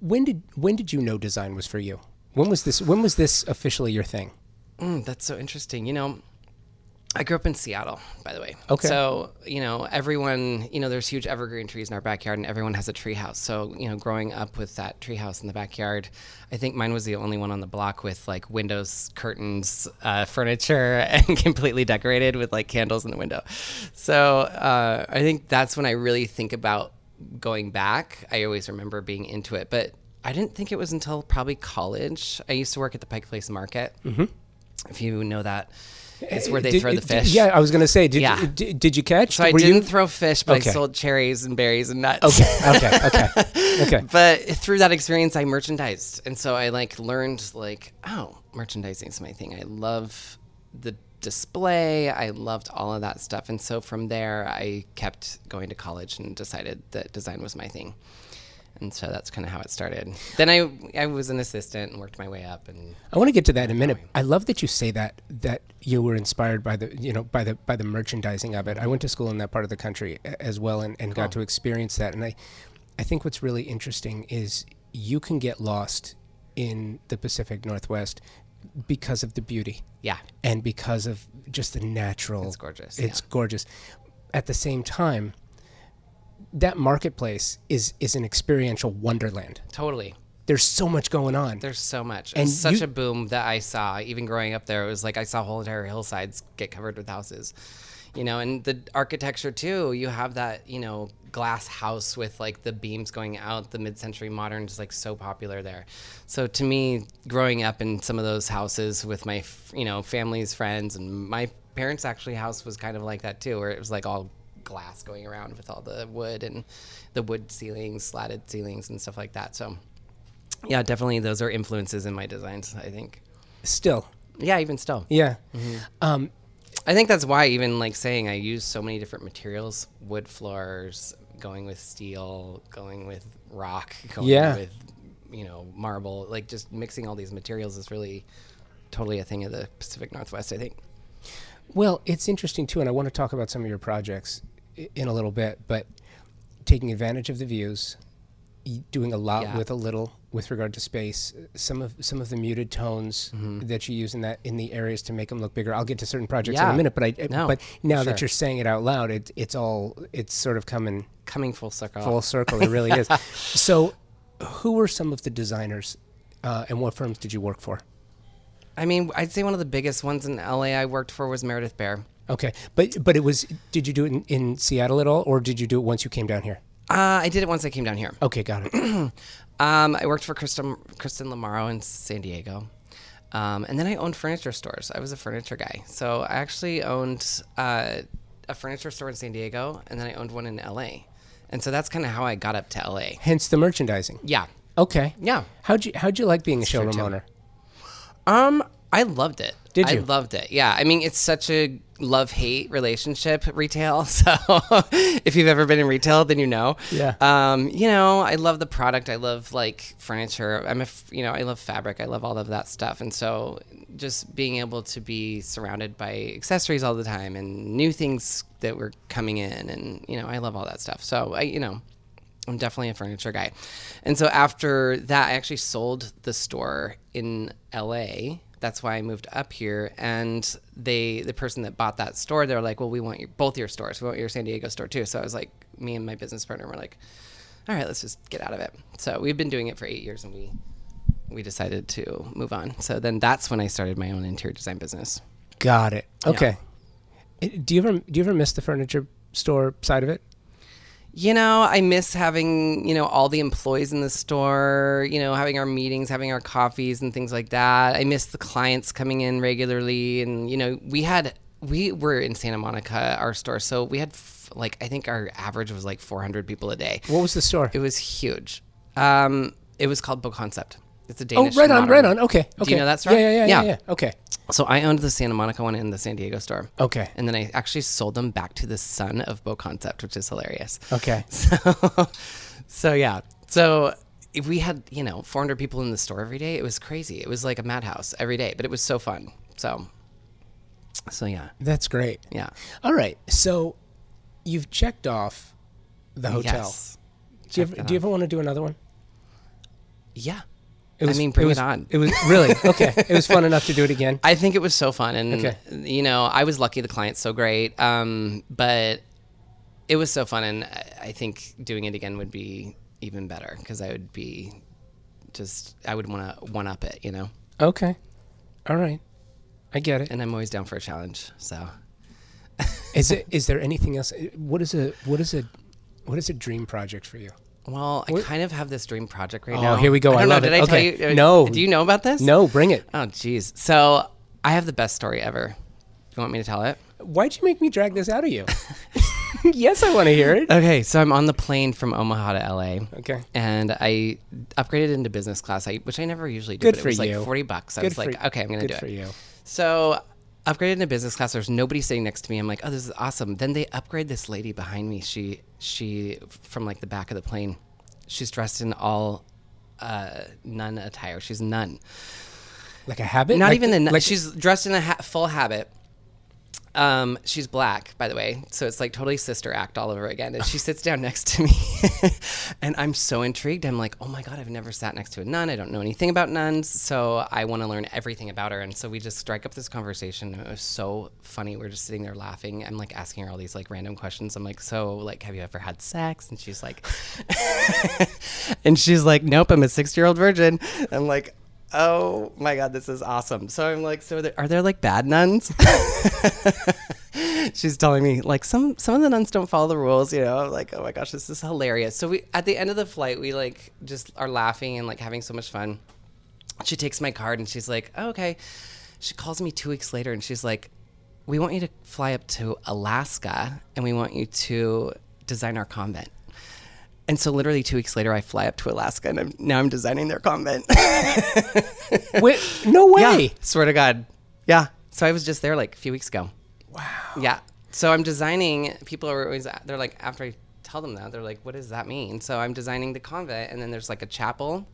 [0.00, 2.00] when did when did you know design was for you?
[2.34, 2.80] When was this?
[2.82, 4.30] When was this officially your thing?
[4.78, 5.86] Mm, that's so interesting.
[5.86, 6.18] You know,
[7.18, 8.54] I grew up in Seattle, by the way.
[8.70, 8.86] Okay.
[8.86, 12.74] So, you know, everyone, you know, there's huge evergreen trees in our backyard and everyone
[12.74, 13.38] has a tree house.
[13.38, 16.08] So, you know, growing up with that tree house in the backyard,
[16.52, 20.26] I think mine was the only one on the block with like windows, curtains, uh,
[20.26, 23.42] furniture, and completely decorated with like candles in the window.
[23.94, 26.92] So, uh, I think that's when I really think about
[27.40, 28.26] going back.
[28.30, 29.90] I always remember being into it, but
[30.22, 32.40] I didn't think it was until probably college.
[32.48, 33.92] I used to work at the Pike Place Market.
[34.04, 34.24] Mm-hmm.
[34.88, 35.72] If you know that,
[36.20, 37.32] it's eh, where they Did- throw the did- fish.
[37.34, 38.40] yeah, I was going to say, did, Yeah.
[38.40, 39.36] you, did, did you catch?
[39.36, 40.70] So I Were didn't you- throw fish, but Okay.
[40.70, 42.24] I sold cherries and berries and nuts.
[42.40, 44.02] Okay, okay, okay, okay.
[44.10, 49.20] but through that experience, I merchandised, and so I like learned like, oh, merchandising is
[49.20, 49.54] my thing.
[49.54, 50.38] I love
[50.78, 52.10] the display.
[52.10, 56.18] I loved all of that stuff, and so from there, I kept going to college
[56.18, 57.94] and decided that design was my thing.
[58.80, 60.14] And so that's kind of how it started.
[60.36, 63.32] Then I I was an assistant and worked my way up, and I want to
[63.32, 63.98] get to that in a minute.
[64.14, 67.44] I love that you say that that you were inspired by the you know by
[67.44, 68.78] the by the merchandising of it.
[68.78, 71.32] I went to school in that part of the country as well and, and got
[71.32, 72.14] to experience that.
[72.14, 72.34] And I
[72.98, 76.16] I think what's really interesting is you can get lost
[76.56, 78.20] in the Pacific Northwest
[78.88, 82.46] because of the beauty yeah, and because of just the natural.
[82.46, 83.26] It's gorgeous, It's yeah.
[83.30, 83.66] gorgeous.
[84.34, 85.32] At the same time,
[86.52, 89.60] that marketplace is is an experiential wonderland.
[89.72, 90.14] totally.
[90.46, 91.58] There's so much going on.
[91.58, 92.32] There's so much.
[92.32, 94.84] And And such you- a boom that I saw even growing up there.
[94.84, 97.52] It was like I saw whole entire hillsides get covered with houses.
[98.14, 99.92] You know, and the architecture too.
[99.92, 103.70] You have that, you know, glass house with like the beams going out.
[103.70, 105.84] The mid-century modern is like so popular there.
[106.26, 110.54] So to me, growing up in some of those houses with my, you know, family's
[110.54, 113.90] friends and my parents' actually house was kind of like that too, where it was
[113.90, 114.30] like all
[114.68, 116.64] glass going around with all the wood and
[117.14, 119.56] the wood ceilings, slatted ceilings, and stuff like that.
[119.56, 119.76] So
[120.66, 123.22] yeah, definitely those are influences in my designs, I think.
[123.62, 124.06] Still,
[124.38, 125.06] Yeah, even still.
[125.08, 125.36] yeah.
[125.54, 125.76] Mm-hmm.
[126.02, 126.30] Um,
[126.86, 131.14] I think that's why even like saying I use so many different materials, wood floors,
[131.40, 134.54] going with steel, going with rock, going Yeah.
[134.56, 134.74] with
[135.30, 138.24] you know, marble, like just mixing all these materials is really
[138.90, 140.74] totally a thing of the Pacific Northwest, I think.
[141.74, 144.40] Well, it's interesting too, and I want to talk about some of your projects
[144.94, 145.86] in a little bit, but
[146.64, 147.96] taking advantage of the views,
[148.90, 149.56] doing a lot Yeah.
[149.56, 153.60] with a little with regard to space, some of some of the muted tones Mm-hmm.
[153.68, 155.74] that you use in that in the areas to make them look bigger.
[155.74, 158.28] I'll get to certain projects in a minute, but I No, but now that you're
[158.28, 162.02] saying it out loud, it, it's all it's sort of coming Coming full circle.
[162.02, 162.60] full circle.
[162.62, 163.08] It really is.
[163.34, 163.94] So,
[164.42, 165.96] who were some of the designers,
[166.44, 167.80] uh, and what firms did you work for?
[168.76, 171.42] I mean, I'd say one of the biggest ones in LA I worked for was
[171.42, 172.04] Meredith Baer.
[172.30, 173.46] Okay, but but it was.
[173.72, 176.04] Did you do it in, in Seattle at all, or did you do it once
[176.04, 176.60] you came down here?
[176.90, 178.14] Uh, I did it once I came down here.
[178.22, 179.12] Okay, got it.
[179.60, 182.68] Um, I worked for Kristen, Kristen Lamaro in San Diego.
[183.32, 184.92] Um, and then I owned furniture stores.
[184.94, 185.82] I was a furniture guy.
[185.86, 188.02] So I actually owned uh,
[188.48, 190.90] a furniture store in San Diego, and then I owned one in LA.
[191.50, 193.16] And so that's kind of how I got up to LA.
[193.20, 194.20] Hence the merchandising.
[194.22, 194.46] Yeah.
[194.76, 195.14] Okay.
[195.20, 195.42] Yeah.
[195.62, 197.24] How'd you How'd you like being a showroom owner?
[198.26, 198.62] Um,
[198.92, 199.56] I loved it.
[199.72, 200.02] Did I you?
[200.02, 200.52] loved it.
[200.52, 200.74] Yeah.
[200.78, 204.06] I mean, it's such a love hate relationship retail.
[204.18, 204.34] So
[205.24, 206.76] if you've ever been in retail, then you know.
[206.90, 207.14] Yeah.
[207.20, 209.08] Um, you know, I love the product.
[209.08, 210.66] I love like furniture.
[210.66, 212.00] I'm a, you know, I love fabric.
[212.00, 213.00] I love all of that stuff.
[213.00, 213.60] And so
[213.96, 218.76] just being able to be surrounded by accessories all the time and new things that
[218.76, 221.02] were coming in and, you know, I love all that stuff.
[221.02, 221.80] So I, you know,
[222.48, 223.52] I'm definitely a furniture guy.
[224.02, 228.38] And so after that, I actually sold the store in LA.
[228.60, 229.92] That's why I moved up here.
[229.98, 233.56] And they, the person that bought that store, they're like, well, we want your, both
[233.58, 234.00] your stores.
[234.00, 235.04] We want your San Diego store too.
[235.04, 236.98] So I was like, me and my business partner were like,
[237.68, 238.74] all right, let's just get out of it.
[238.98, 240.50] So we've been doing it for eight years and we,
[241.28, 242.78] we decided to move on.
[242.80, 245.20] So then that's when I started my own interior design business.
[245.58, 246.06] Got it.
[246.26, 246.56] Okay.
[247.42, 250.22] Uh, Do you ever Do you ever miss the furniture store side of it?
[251.18, 255.34] You know, I miss having, you know, all the employees in the store, you know,
[255.34, 257.96] having our meetings, having our coffees and things like that.
[257.96, 260.22] I miss the clients coming in regularly.
[260.22, 263.58] And, you know, we had, we were in Santa Monica, our store.
[263.58, 267.00] So we had, f- like, I think our average was like 400 people a day.
[267.08, 267.68] What was the store?
[267.74, 268.62] It was huge.
[268.94, 270.76] Um, it was called BoConcept.
[271.08, 272.18] It's a Oh, right on, right on.
[272.20, 272.48] Okay, okay.
[272.64, 273.16] Do you know that story?
[273.16, 273.62] Yeah, yeah, yeah, yeah.
[273.62, 273.68] Yeah.
[273.86, 273.92] yeah.
[273.92, 274.12] Okay,
[274.50, 276.70] So I owned the Santa Monica one and the San Diego store.
[276.78, 280.28] okay, And then I actually sold them back to the son of BoConcept, which is
[280.28, 280.78] hilarious.
[280.92, 281.24] okay.
[281.30, 282.08] So,
[282.66, 283.20] so yeah.
[283.46, 283.94] So
[284.34, 287.20] if we had, you know, 400 people in the store every day, it was crazy.
[287.20, 289.32] It was like a madhouse every day, but it was so fun.
[289.56, 289.88] So,
[291.10, 292.20] so yeah, That's great.
[292.30, 292.50] yeah.
[292.84, 293.76] All right, so
[294.44, 295.54] you've checked off
[296.14, 296.66] the hotel.
[296.66, 296.98] Yes.
[297.50, 298.74] Do you, ever, do you ever want to do another one?
[300.14, 300.40] Yeah.
[300.98, 301.86] It I mean, bring it was, on.
[301.90, 302.92] It was really okay.
[302.96, 304.18] It was fun enough to do it again.
[304.24, 305.56] I think it was so fun, and Okay.
[305.70, 306.80] you know, I was lucky.
[306.80, 309.00] The client's so great, um, but
[309.88, 313.54] it was so fun, and I- I think doing it again would be even better
[313.58, 314.52] because I would be
[315.32, 317.30] just I would want to one up it, you know.
[317.60, 317.96] Okay,
[318.68, 319.00] all right,
[319.72, 320.10] I get it.
[320.10, 321.30] And I'm always down for a challenge.
[321.38, 321.68] So
[322.94, 323.26] Is it?
[323.30, 324.12] Is there anything else?
[324.34, 324.92] What is a?
[325.04, 325.44] What is a?
[326.06, 327.30] What is a dream project for you?
[327.68, 329.76] Well, I What- kind of have this dream project right Oh, now.
[329.76, 330.14] here we go.
[330.14, 330.48] I don't love know.
[330.48, 330.50] it.
[330.52, 330.90] Did I Okay.
[330.96, 331.12] tell you?
[331.12, 331.48] uh, No.
[331.48, 332.20] Do you know about this?
[332.20, 332.84] No, bring it.
[332.94, 333.56] Oh, jeez.
[333.56, 334.08] So
[334.44, 335.48] I have the best story ever.
[335.48, 335.54] Do
[336.16, 336.78] you want me to tell it?
[337.00, 338.44] Why'd you make me drag this out of you?
[339.44, 340.50] yes, I want to hear it.
[340.50, 342.78] Okay, so I'm on the plane from Omaha to LA.
[342.98, 343.20] Okay.
[343.34, 344.18] And I
[344.56, 346.66] upgraded into business class, I, which I never usually do.
[346.66, 347.16] Good but for it was you.
[347.18, 347.78] like 40 bucks.
[347.78, 349.06] I Good was for- like, okay, I'm going to do Good do for you.
[349.44, 350.00] So
[350.46, 351.32] upgraded into business class.
[351.32, 352.38] There's nobody sitting next to me.
[352.38, 353.36] I'm like, oh, this is awesome.
[353.36, 355.00] Then they upgrade this lady behind me.
[355.00, 357.56] She she from like the back of the plane.
[358.06, 359.24] She's dressed in all
[359.80, 361.20] uh, nun attire.
[361.20, 361.78] She's nun.
[362.86, 363.36] Like a habit?
[363.38, 363.92] Not Like even the- the nun.
[363.92, 365.70] like- she's dressed in a ha- full habit.
[366.78, 370.36] Um, she's black, by the way, so it's like totally sister act all over again.
[370.36, 371.50] And she sits down next to me,
[372.62, 373.66] and I'm so intrigued.
[373.66, 375.50] I'm like, oh my god, I've never sat next to a nun.
[375.50, 378.60] I don't know anything about nuns, so I want to learn everything about her.
[378.60, 380.36] And so we just strike up this conversation.
[380.36, 381.56] It was so funny.
[381.56, 382.64] We're just sitting there laughing.
[382.64, 384.36] I'm like asking her all these like random questions.
[384.36, 386.30] I'm like, so like, have you ever had sex?
[386.30, 386.86] And she's like,
[388.64, 390.60] and she's like, nope, I'm a six year old virgin.
[390.92, 391.34] I'm like.
[391.72, 393.48] Oh my god, this is awesome.
[393.48, 395.52] So I'm like, so there, are there like bad nuns?
[397.54, 400.38] She's telling me like some some of the nuns don't follow the rules, you know.
[400.38, 401.94] I'm like, oh my gosh, this is hilarious.
[401.94, 405.00] So we at the end of the flight, we like just are laughing and like
[405.00, 405.78] having so much fun.
[406.64, 408.36] She takes my card and she's like, oh, okay.
[408.98, 410.70] She calls me two weeks later and she's like,
[411.26, 414.92] we want you to fly up to Alaska and we want you to
[415.26, 416.08] design our convent.
[417.08, 419.70] And so literally two weeks later, I fly up to Alaska and I'm, now I'm
[419.70, 420.66] designing their convent.
[422.14, 423.00] Wait, no way.
[423.00, 424.04] Yeah, swear to God.
[424.46, 424.66] Yeah.
[424.90, 426.30] So I was just there like a few weeks ago.
[426.70, 426.84] Wow.
[427.18, 427.40] Yeah.
[427.70, 428.76] So I'm designing.
[428.84, 431.86] People are always they're like after I tell them that they're like, what does that
[431.86, 432.20] mean?
[432.20, 434.66] So I'm designing the convent, and then there's like a chapel,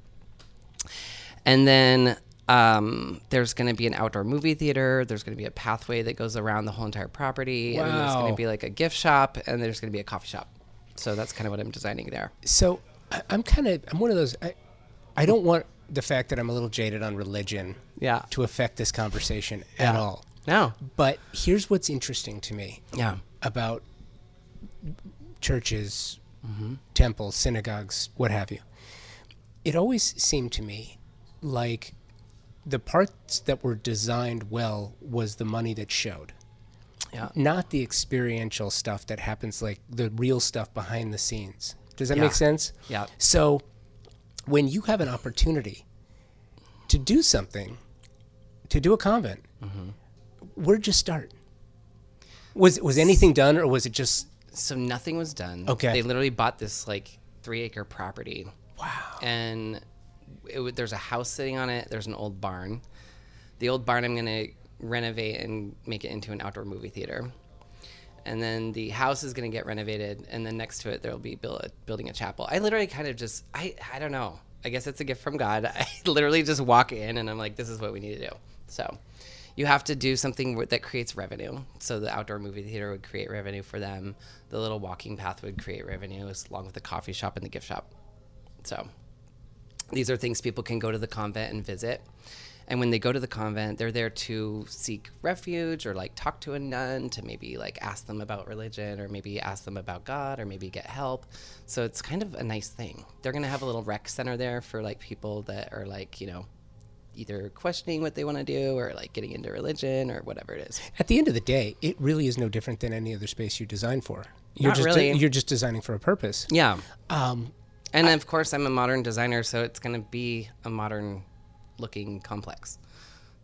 [1.45, 2.17] and then
[2.49, 5.05] um, there's going to be an outdoor movie theater.
[5.05, 8.15] There's going to be a pathway that goes around the whole entire property, and there's
[8.15, 10.49] going to be like a gift shop, and there's going to be a coffee shop.
[10.97, 12.33] So that's kind of what I'm designing there.
[12.45, 12.81] So
[13.31, 14.37] I'm kind of I'm one of those.
[14.43, 14.55] I,
[15.17, 18.23] I don't want the fact that I'm a little jaded on religion Yeah.
[18.31, 20.25] to affect this conversation at all.
[20.47, 20.73] No.
[20.97, 23.17] But here's what's interesting to me Yeah.
[23.43, 23.83] about
[25.41, 26.75] churches, Mm-hmm.
[26.93, 28.59] temples, synagogues, what have you.
[29.65, 30.99] It always seemed to me
[31.41, 31.95] like
[32.67, 36.35] the parts that were designed well was the money that showed,
[37.15, 37.29] Yeah.
[37.35, 41.77] not the experiential stuff that happens, like the real stuff behind the scenes.
[41.97, 42.25] Does that Yeah.
[42.25, 42.73] make sense?
[42.89, 43.07] Yeah.
[43.19, 43.61] So
[44.47, 45.87] when you have an opportunity
[46.89, 47.79] to do something,
[48.69, 49.91] to do a convent, mm-hmm.
[50.57, 51.33] where'd you start?
[52.55, 55.65] Was was anything done, or was it just So nothing was done.
[55.69, 55.93] Okay.
[55.93, 58.47] They literally bought this like three acre property.
[58.79, 59.19] wow?
[59.23, 59.81] and
[60.47, 61.89] it, there's a house sitting on it.
[61.91, 62.83] There's an old barn.
[63.61, 64.47] The old barn I'm gonna
[64.89, 67.31] renovate and make it into an outdoor movie theater.
[68.27, 71.35] And then the house is gonna get renovated, and then next to it there'll be
[71.35, 72.49] build, building a chapel.
[72.51, 74.39] I literally kind of just I I don't know.
[74.65, 75.67] I guess it's a gift from God.
[75.75, 78.35] I literally just walk in and I'm like, this is what we need to do.
[78.69, 78.99] So.
[79.57, 81.61] You have to do something that creates revenue.
[81.79, 84.17] So the outdoor movie theater would create revenue for them.
[84.49, 87.69] The little walking path would create revenue, along with the coffee shop and the gift
[87.69, 87.89] shop.
[88.65, 88.89] So
[89.93, 92.03] these are things people can go to the convent and visit.
[92.69, 96.41] And when they go to the convent, they're there to seek refuge or like talk
[96.43, 100.05] to a nun to maybe like ask them about religion or maybe ask them about
[100.05, 101.27] God or maybe get help.
[101.67, 103.05] So it's kind of a nice thing.
[103.23, 106.21] They're going to have a little rec center there for like people that are like,
[106.21, 106.47] you know,
[107.17, 110.67] either questioning what they want to do or like getting into religion or whatever it
[110.69, 110.81] is.
[110.99, 113.61] At the end of the day, it really is no different than any other space
[113.61, 114.25] you design for.
[114.57, 115.13] You're Not just really.
[115.13, 116.47] you're just designing for a purpose.
[116.51, 116.79] Yeah.
[117.11, 117.53] Um,
[117.93, 121.23] And of course, I'm a modern designer, so it's going to be a modern
[121.79, 122.79] looking complex.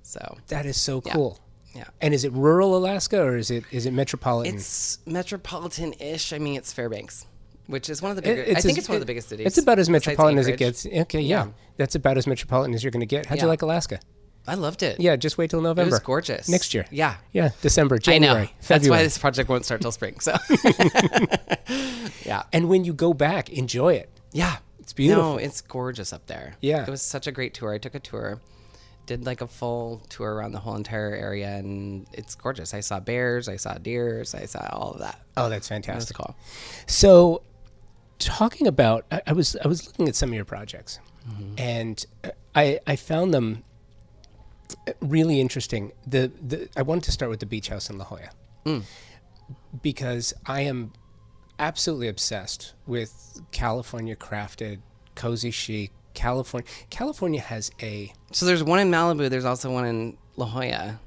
[0.03, 1.39] So, that is so cool.
[1.75, 1.85] yeah.
[2.01, 4.57] And is it rural Alaska or is it is it metropolitan?
[4.57, 6.33] It's metropolitan ish.
[6.33, 7.27] I mean, it's Fairbanks.
[7.67, 8.43] which is one of the It- bigger.
[8.51, 9.47] I as- think it's one of the biggest cities.
[9.47, 10.85] It's about as metropolitan as it gets.
[10.87, 11.45] Okay, yeah.
[11.45, 11.51] Yeah.
[11.77, 13.27] That's about as metropolitan as you're going to get.
[13.27, 14.01] How'd you like Alaska?
[14.49, 14.99] I loved it.
[14.99, 15.91] Yeah, just wait till it November.
[15.93, 16.49] was gorgeous.
[16.49, 16.87] Next year.
[16.91, 18.51] Yeah, Yeah, December, I January, know.
[18.67, 20.19] That's why this project won't start till spring.
[20.19, 20.35] So,
[22.25, 24.09] yeah, and when you go back, enjoy it.
[24.33, 24.57] yeah,
[24.91, 25.35] It's beautiful.
[25.35, 26.57] No, it's gorgeous up there.
[26.61, 26.83] Yeah.
[26.83, 27.73] it was such a great tour.
[27.73, 28.41] I took a tour,
[29.07, 32.75] did like a full tour around the whole entire area, and it's gorgeous.
[32.75, 35.21] I saw bears, I saw deers, I saw all of that.
[35.37, 36.17] Oh, that's fantastic.
[36.17, 36.35] cool.
[36.89, 37.43] So,
[38.19, 41.55] talking about, I, I was I was looking at some of your projects, mm-hmm.
[41.57, 43.63] and uh, I I found them
[44.89, 45.93] uh, really interesting.
[46.05, 48.31] The the I wanted to start with the beach house in La Jolla
[48.67, 48.83] mm.
[49.81, 50.95] because I am
[51.61, 54.81] absolutely obsessed with California crafted,
[55.15, 55.93] cozy chic.
[56.13, 59.31] California California has a So there's one in Malibu.
[59.31, 60.99] There's also one in La Jolla.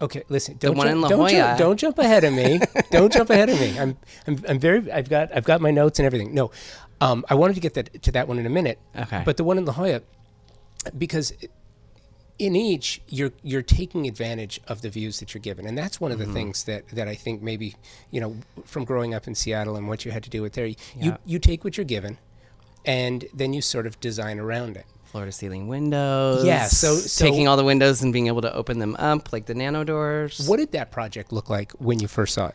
[0.00, 0.56] Okay, listen.
[0.58, 1.30] Don't one jump, in La don't, Jolla.
[1.30, 2.60] jump, don't jump ahead of me.
[2.92, 3.76] don't jump ahead of me.
[3.76, 3.96] I'm,
[4.28, 4.92] I'm, I'm very.
[4.92, 6.34] I've got, I've got my notes and everything.
[6.34, 6.52] No,
[7.00, 8.78] um, I wanted to get that to that one in a minute.
[8.96, 9.22] Okay.
[9.24, 10.02] But the one in La Jolla,
[10.96, 11.32] because
[12.38, 16.12] in each you're you're taking advantage of the views that you're given, and that's one
[16.12, 16.34] of the Mm-hmm.
[16.34, 17.74] things that that I think maybe
[18.10, 20.66] you know from growing up in Seattle and what you had to do with there.
[20.66, 21.16] You Yeah.
[21.26, 22.18] you take what you're given,
[22.84, 24.86] and then you sort of design around it.
[25.06, 26.44] Floor to ceiling windows.
[26.44, 29.46] Yeah, so- so- taking all the windows and being able to open them up like
[29.46, 30.46] the nano doors.
[30.46, 32.54] What did that project look like when you first saw it?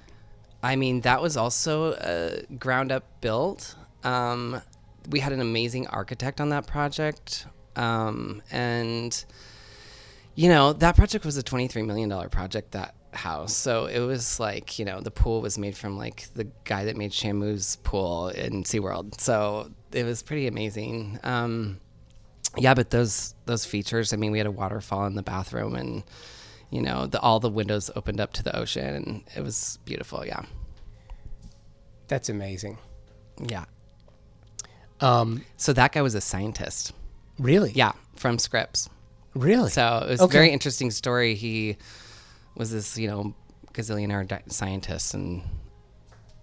[0.62, 3.76] I mean, that was also uh, ground up built.
[4.04, 4.62] Um,
[5.10, 7.48] we had an amazing architect on that project.
[7.76, 9.26] Um, and,
[10.36, 13.56] you know, that project was a $23 million project, that house.
[13.56, 16.98] So it was like, you know, the pool was made from like the guy that
[16.98, 19.20] made Shamu's pool in SeaWorld.
[19.22, 21.20] So it was pretty amazing.
[21.24, 21.80] Um,
[22.58, 24.14] yeah, but those those features.
[24.14, 26.04] I mean, we had a waterfall in the bathroom, and
[26.70, 30.24] you know, the, all the windows opened up to the ocean, and it was beautiful.
[30.26, 30.42] Yeah,
[32.08, 32.78] That's amazing.
[33.40, 33.66] yeah.
[35.02, 36.94] Um, So that guy was a scientist.
[37.40, 37.72] really?
[37.72, 38.88] Yeah, from Scripps.
[39.36, 39.70] Really?
[39.70, 40.38] So it was Okay.
[40.38, 41.36] a very interesting story.
[41.36, 41.78] He
[42.56, 43.34] was this, you know,
[43.74, 45.42] gazillionaire di- scientist, and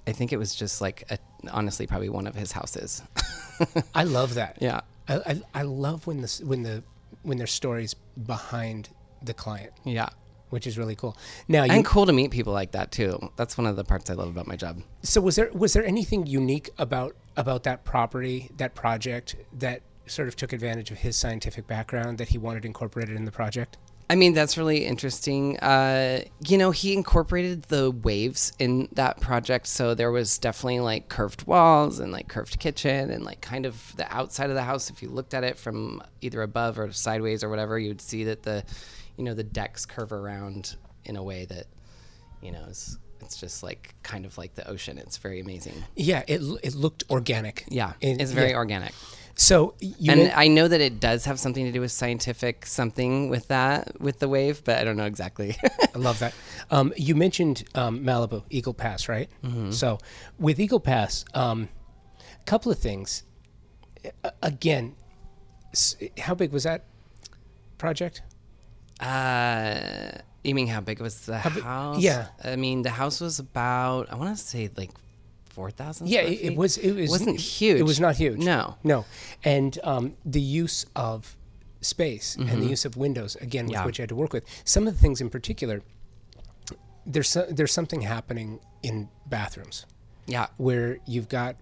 [0.07, 1.19] I think it was just like, a,
[1.53, 3.03] honestly, probably one of his houses.
[3.95, 4.59] I love that.
[4.61, 6.83] yeah, I, I, I love when the when the
[7.23, 7.95] when there's stories
[8.27, 8.89] behind
[9.23, 10.09] the client, yeah.
[10.49, 11.17] which is really cool.
[11.47, 13.31] Now, you, And cool to meet people like that too.
[13.37, 14.83] That's one of the parts I love about my job.
[15.03, 20.29] so was there was there anything unique about about that property, that project that sort
[20.29, 23.79] of took advantage of his scientific background that he wanted incorporated in the project?
[24.11, 25.57] I mean, that's really interesting.
[25.61, 29.69] Uh, you know, he incorporated the waves in that project.
[29.69, 33.95] So there was definitely like curved walls and like curved kitchen and like kind of
[33.97, 34.91] the outside of the house.
[34.91, 38.43] If you looked at it from either above or sideways or whatever, you'd see that
[38.43, 38.65] the,
[39.17, 41.67] you know, the decks curve around in a way that,
[42.43, 44.99] you know, is it's just like kind of like the ocean.
[44.99, 45.85] It's very amazing.
[45.95, 47.65] Yeah, it it looked organic.
[47.69, 48.57] Yeah, In- it's very yeah.
[48.57, 48.93] organic.
[49.41, 53.31] So you and I know that it does have something to do with scientific something
[53.31, 55.57] with that with the wave, but I don't know exactly.
[55.95, 56.35] I love that.
[56.71, 59.31] Um, you mentioned um, Malibu, Eagle Pass, right?
[59.43, 59.71] Mm-hmm.
[59.71, 59.99] So
[60.39, 61.69] with Eagle Pass, a um,
[62.45, 63.23] couple of things.
[64.25, 64.95] A- Again,
[65.73, 66.85] s- how big was that
[67.79, 68.21] project?
[69.01, 70.11] Uh,
[70.45, 71.99] you mean how big was the big- house?
[71.99, 72.29] yeah.
[72.45, 74.91] I mean, the house was about I want to say like
[75.51, 76.09] four thousand.
[76.09, 76.77] Yeah, it, it was.
[76.79, 77.79] It was wasn't huge.
[77.81, 78.39] It was not huge.
[78.39, 78.77] No.
[78.83, 79.05] no.
[79.45, 81.37] And um, the use of
[81.83, 83.81] space and the use of windows again, with Mm-hmm.
[83.83, 83.87] Yeah.
[83.87, 84.45] which you had to work with.
[84.65, 85.83] Some of the things in particular.
[87.07, 89.87] There's there's something happening in bathrooms.
[90.27, 91.57] Yeah, where you've got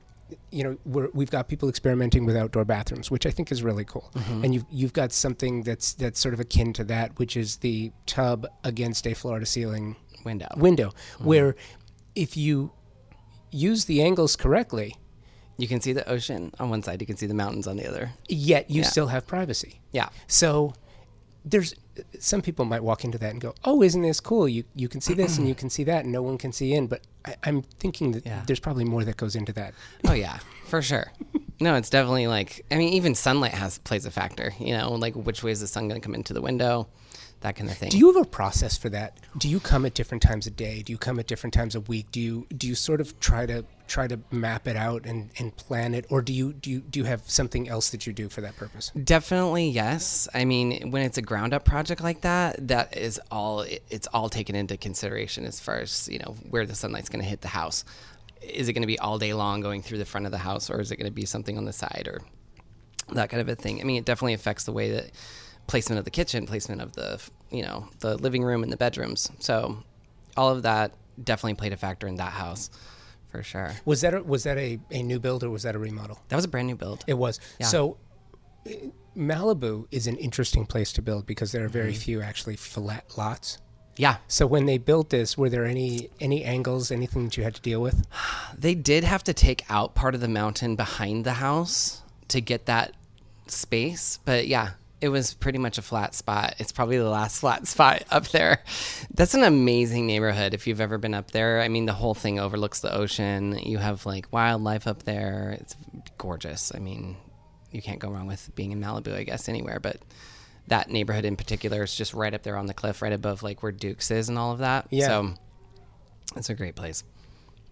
[0.51, 3.83] you know where we've got people experimenting with outdoor bathrooms which i think is really
[3.87, 4.11] cool
[4.43, 7.91] and you've you've got something that's that's sort of akin to that which is the
[8.05, 9.97] tub against a floor to ceiling
[10.27, 10.47] window.
[10.59, 11.57] window where
[12.15, 12.71] if you
[13.51, 14.97] use the angles correctly
[15.57, 17.01] You can see the ocean on one side.
[17.01, 18.11] You can see the mountains on the other.
[18.29, 18.89] yet you Yeah.
[18.89, 20.75] still have privacy Yeah, so
[21.45, 21.75] there's
[22.19, 25.01] some people might walk into that and go oh isn't this cool you you can
[25.01, 27.35] see this and you can see that and no one can see in but I,
[27.45, 28.43] i'm thinking that Yeah.
[28.47, 29.73] there's probably more that goes into that
[30.07, 31.11] Oh yeah, for sure.
[31.61, 34.53] No, it's definitely like I mean, even sunlight has plays a factor.
[34.61, 36.87] You know, like which way is the sun going to come into the window,
[37.41, 37.91] that kind of thing.
[37.91, 39.19] Do you have a process for that?
[39.37, 40.83] Do you come at different times of day?
[40.83, 42.11] Do you come at different times of week?
[42.11, 45.57] Do you do you sort of try to try to map it out and, and
[45.57, 48.29] plan it, or do you do you do you have something else that you do
[48.29, 48.91] for that purpose?
[49.03, 50.29] Definitely yes.
[50.35, 54.29] I mean, when it's a ground up project like that, that is all it's all
[54.29, 57.49] taken into consideration as far as you know where the sunlight's going to hit the
[57.49, 57.85] house.
[58.43, 60.71] Is it going to be all day long going through the front of the house,
[60.71, 62.21] or is it going to be something on the side, or
[63.13, 63.81] that kind of a thing?
[63.81, 65.11] I mean, it definitely affects the way that
[65.69, 69.31] placement of the kitchen, placement of the you know the living room and the bedrooms.
[69.39, 69.85] So
[70.37, 72.71] all of that definitely played a factor in that house
[73.31, 73.73] for sure.
[73.85, 76.19] Was that a, was that a, a new build or was that a remodel?
[76.29, 77.05] That was a brand new build.
[77.07, 77.39] It was.
[77.61, 77.67] Yeah.
[77.67, 77.97] So
[79.17, 82.01] Malibu is an interesting place to build because there are very Mm-hmm.
[82.01, 83.59] few actually flat lots.
[83.97, 87.57] Yeah, So when they built this, were there any any angles, anything that you had
[87.57, 88.07] to deal with?
[88.57, 92.67] they did have to take out part of the mountain behind the house to get
[92.67, 92.93] that
[93.49, 96.55] space, but yeah, it was pretty much a flat spot.
[96.59, 98.63] It's probably the last flat spot up there.
[99.15, 101.61] That's an amazing neighborhood if you've ever been up there.
[101.61, 103.59] I mean, the whole thing overlooks the ocean.
[103.59, 105.57] You have like wildlife up there.
[105.61, 105.77] It's
[106.17, 106.73] gorgeous.
[106.75, 107.17] I mean,
[107.71, 109.99] you can't go wrong with being in Malibu, I guess, anywhere, but
[110.67, 113.63] that neighborhood in particular is just right up there on the cliff, right above like
[113.63, 114.87] where Duke's is and all of that.
[114.91, 115.07] Yeah.
[115.07, 115.35] So
[116.37, 117.05] it's a great place.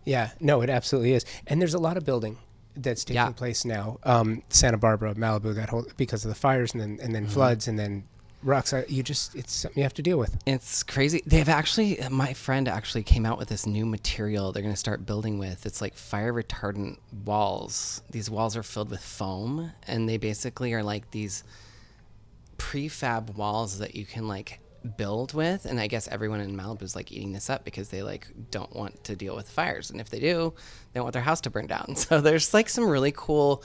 [0.05, 1.25] Yeah, no, it absolutely is.
[1.49, 2.39] And there's a lot of building
[2.77, 3.31] that's taking Yeah.
[3.31, 3.99] place now.
[4.05, 7.13] Um, Santa Barbara, Malibu, that whole because of the fires and then and Mm-hmm.
[7.13, 8.05] then floods and then
[8.43, 8.73] rocks.
[8.73, 10.37] uh, You just it's something you have to deal with.
[10.47, 11.23] It's crazy.
[11.27, 15.05] They've actually, my friend actually came out with this new material they're going to start
[15.07, 15.67] building with.
[15.67, 18.03] It's like fire retardant walls.
[18.11, 21.43] These walls are filled with foam, and they basically are like these
[22.59, 25.65] prefab walls that you can like build with.
[25.65, 28.75] And I guess everyone in Malibu is like eating this up because they like don't
[28.75, 29.91] want to deal with fires.
[29.91, 30.55] And if they do,
[30.93, 31.95] they want their house to burn down.
[31.97, 33.63] So there's like some really cool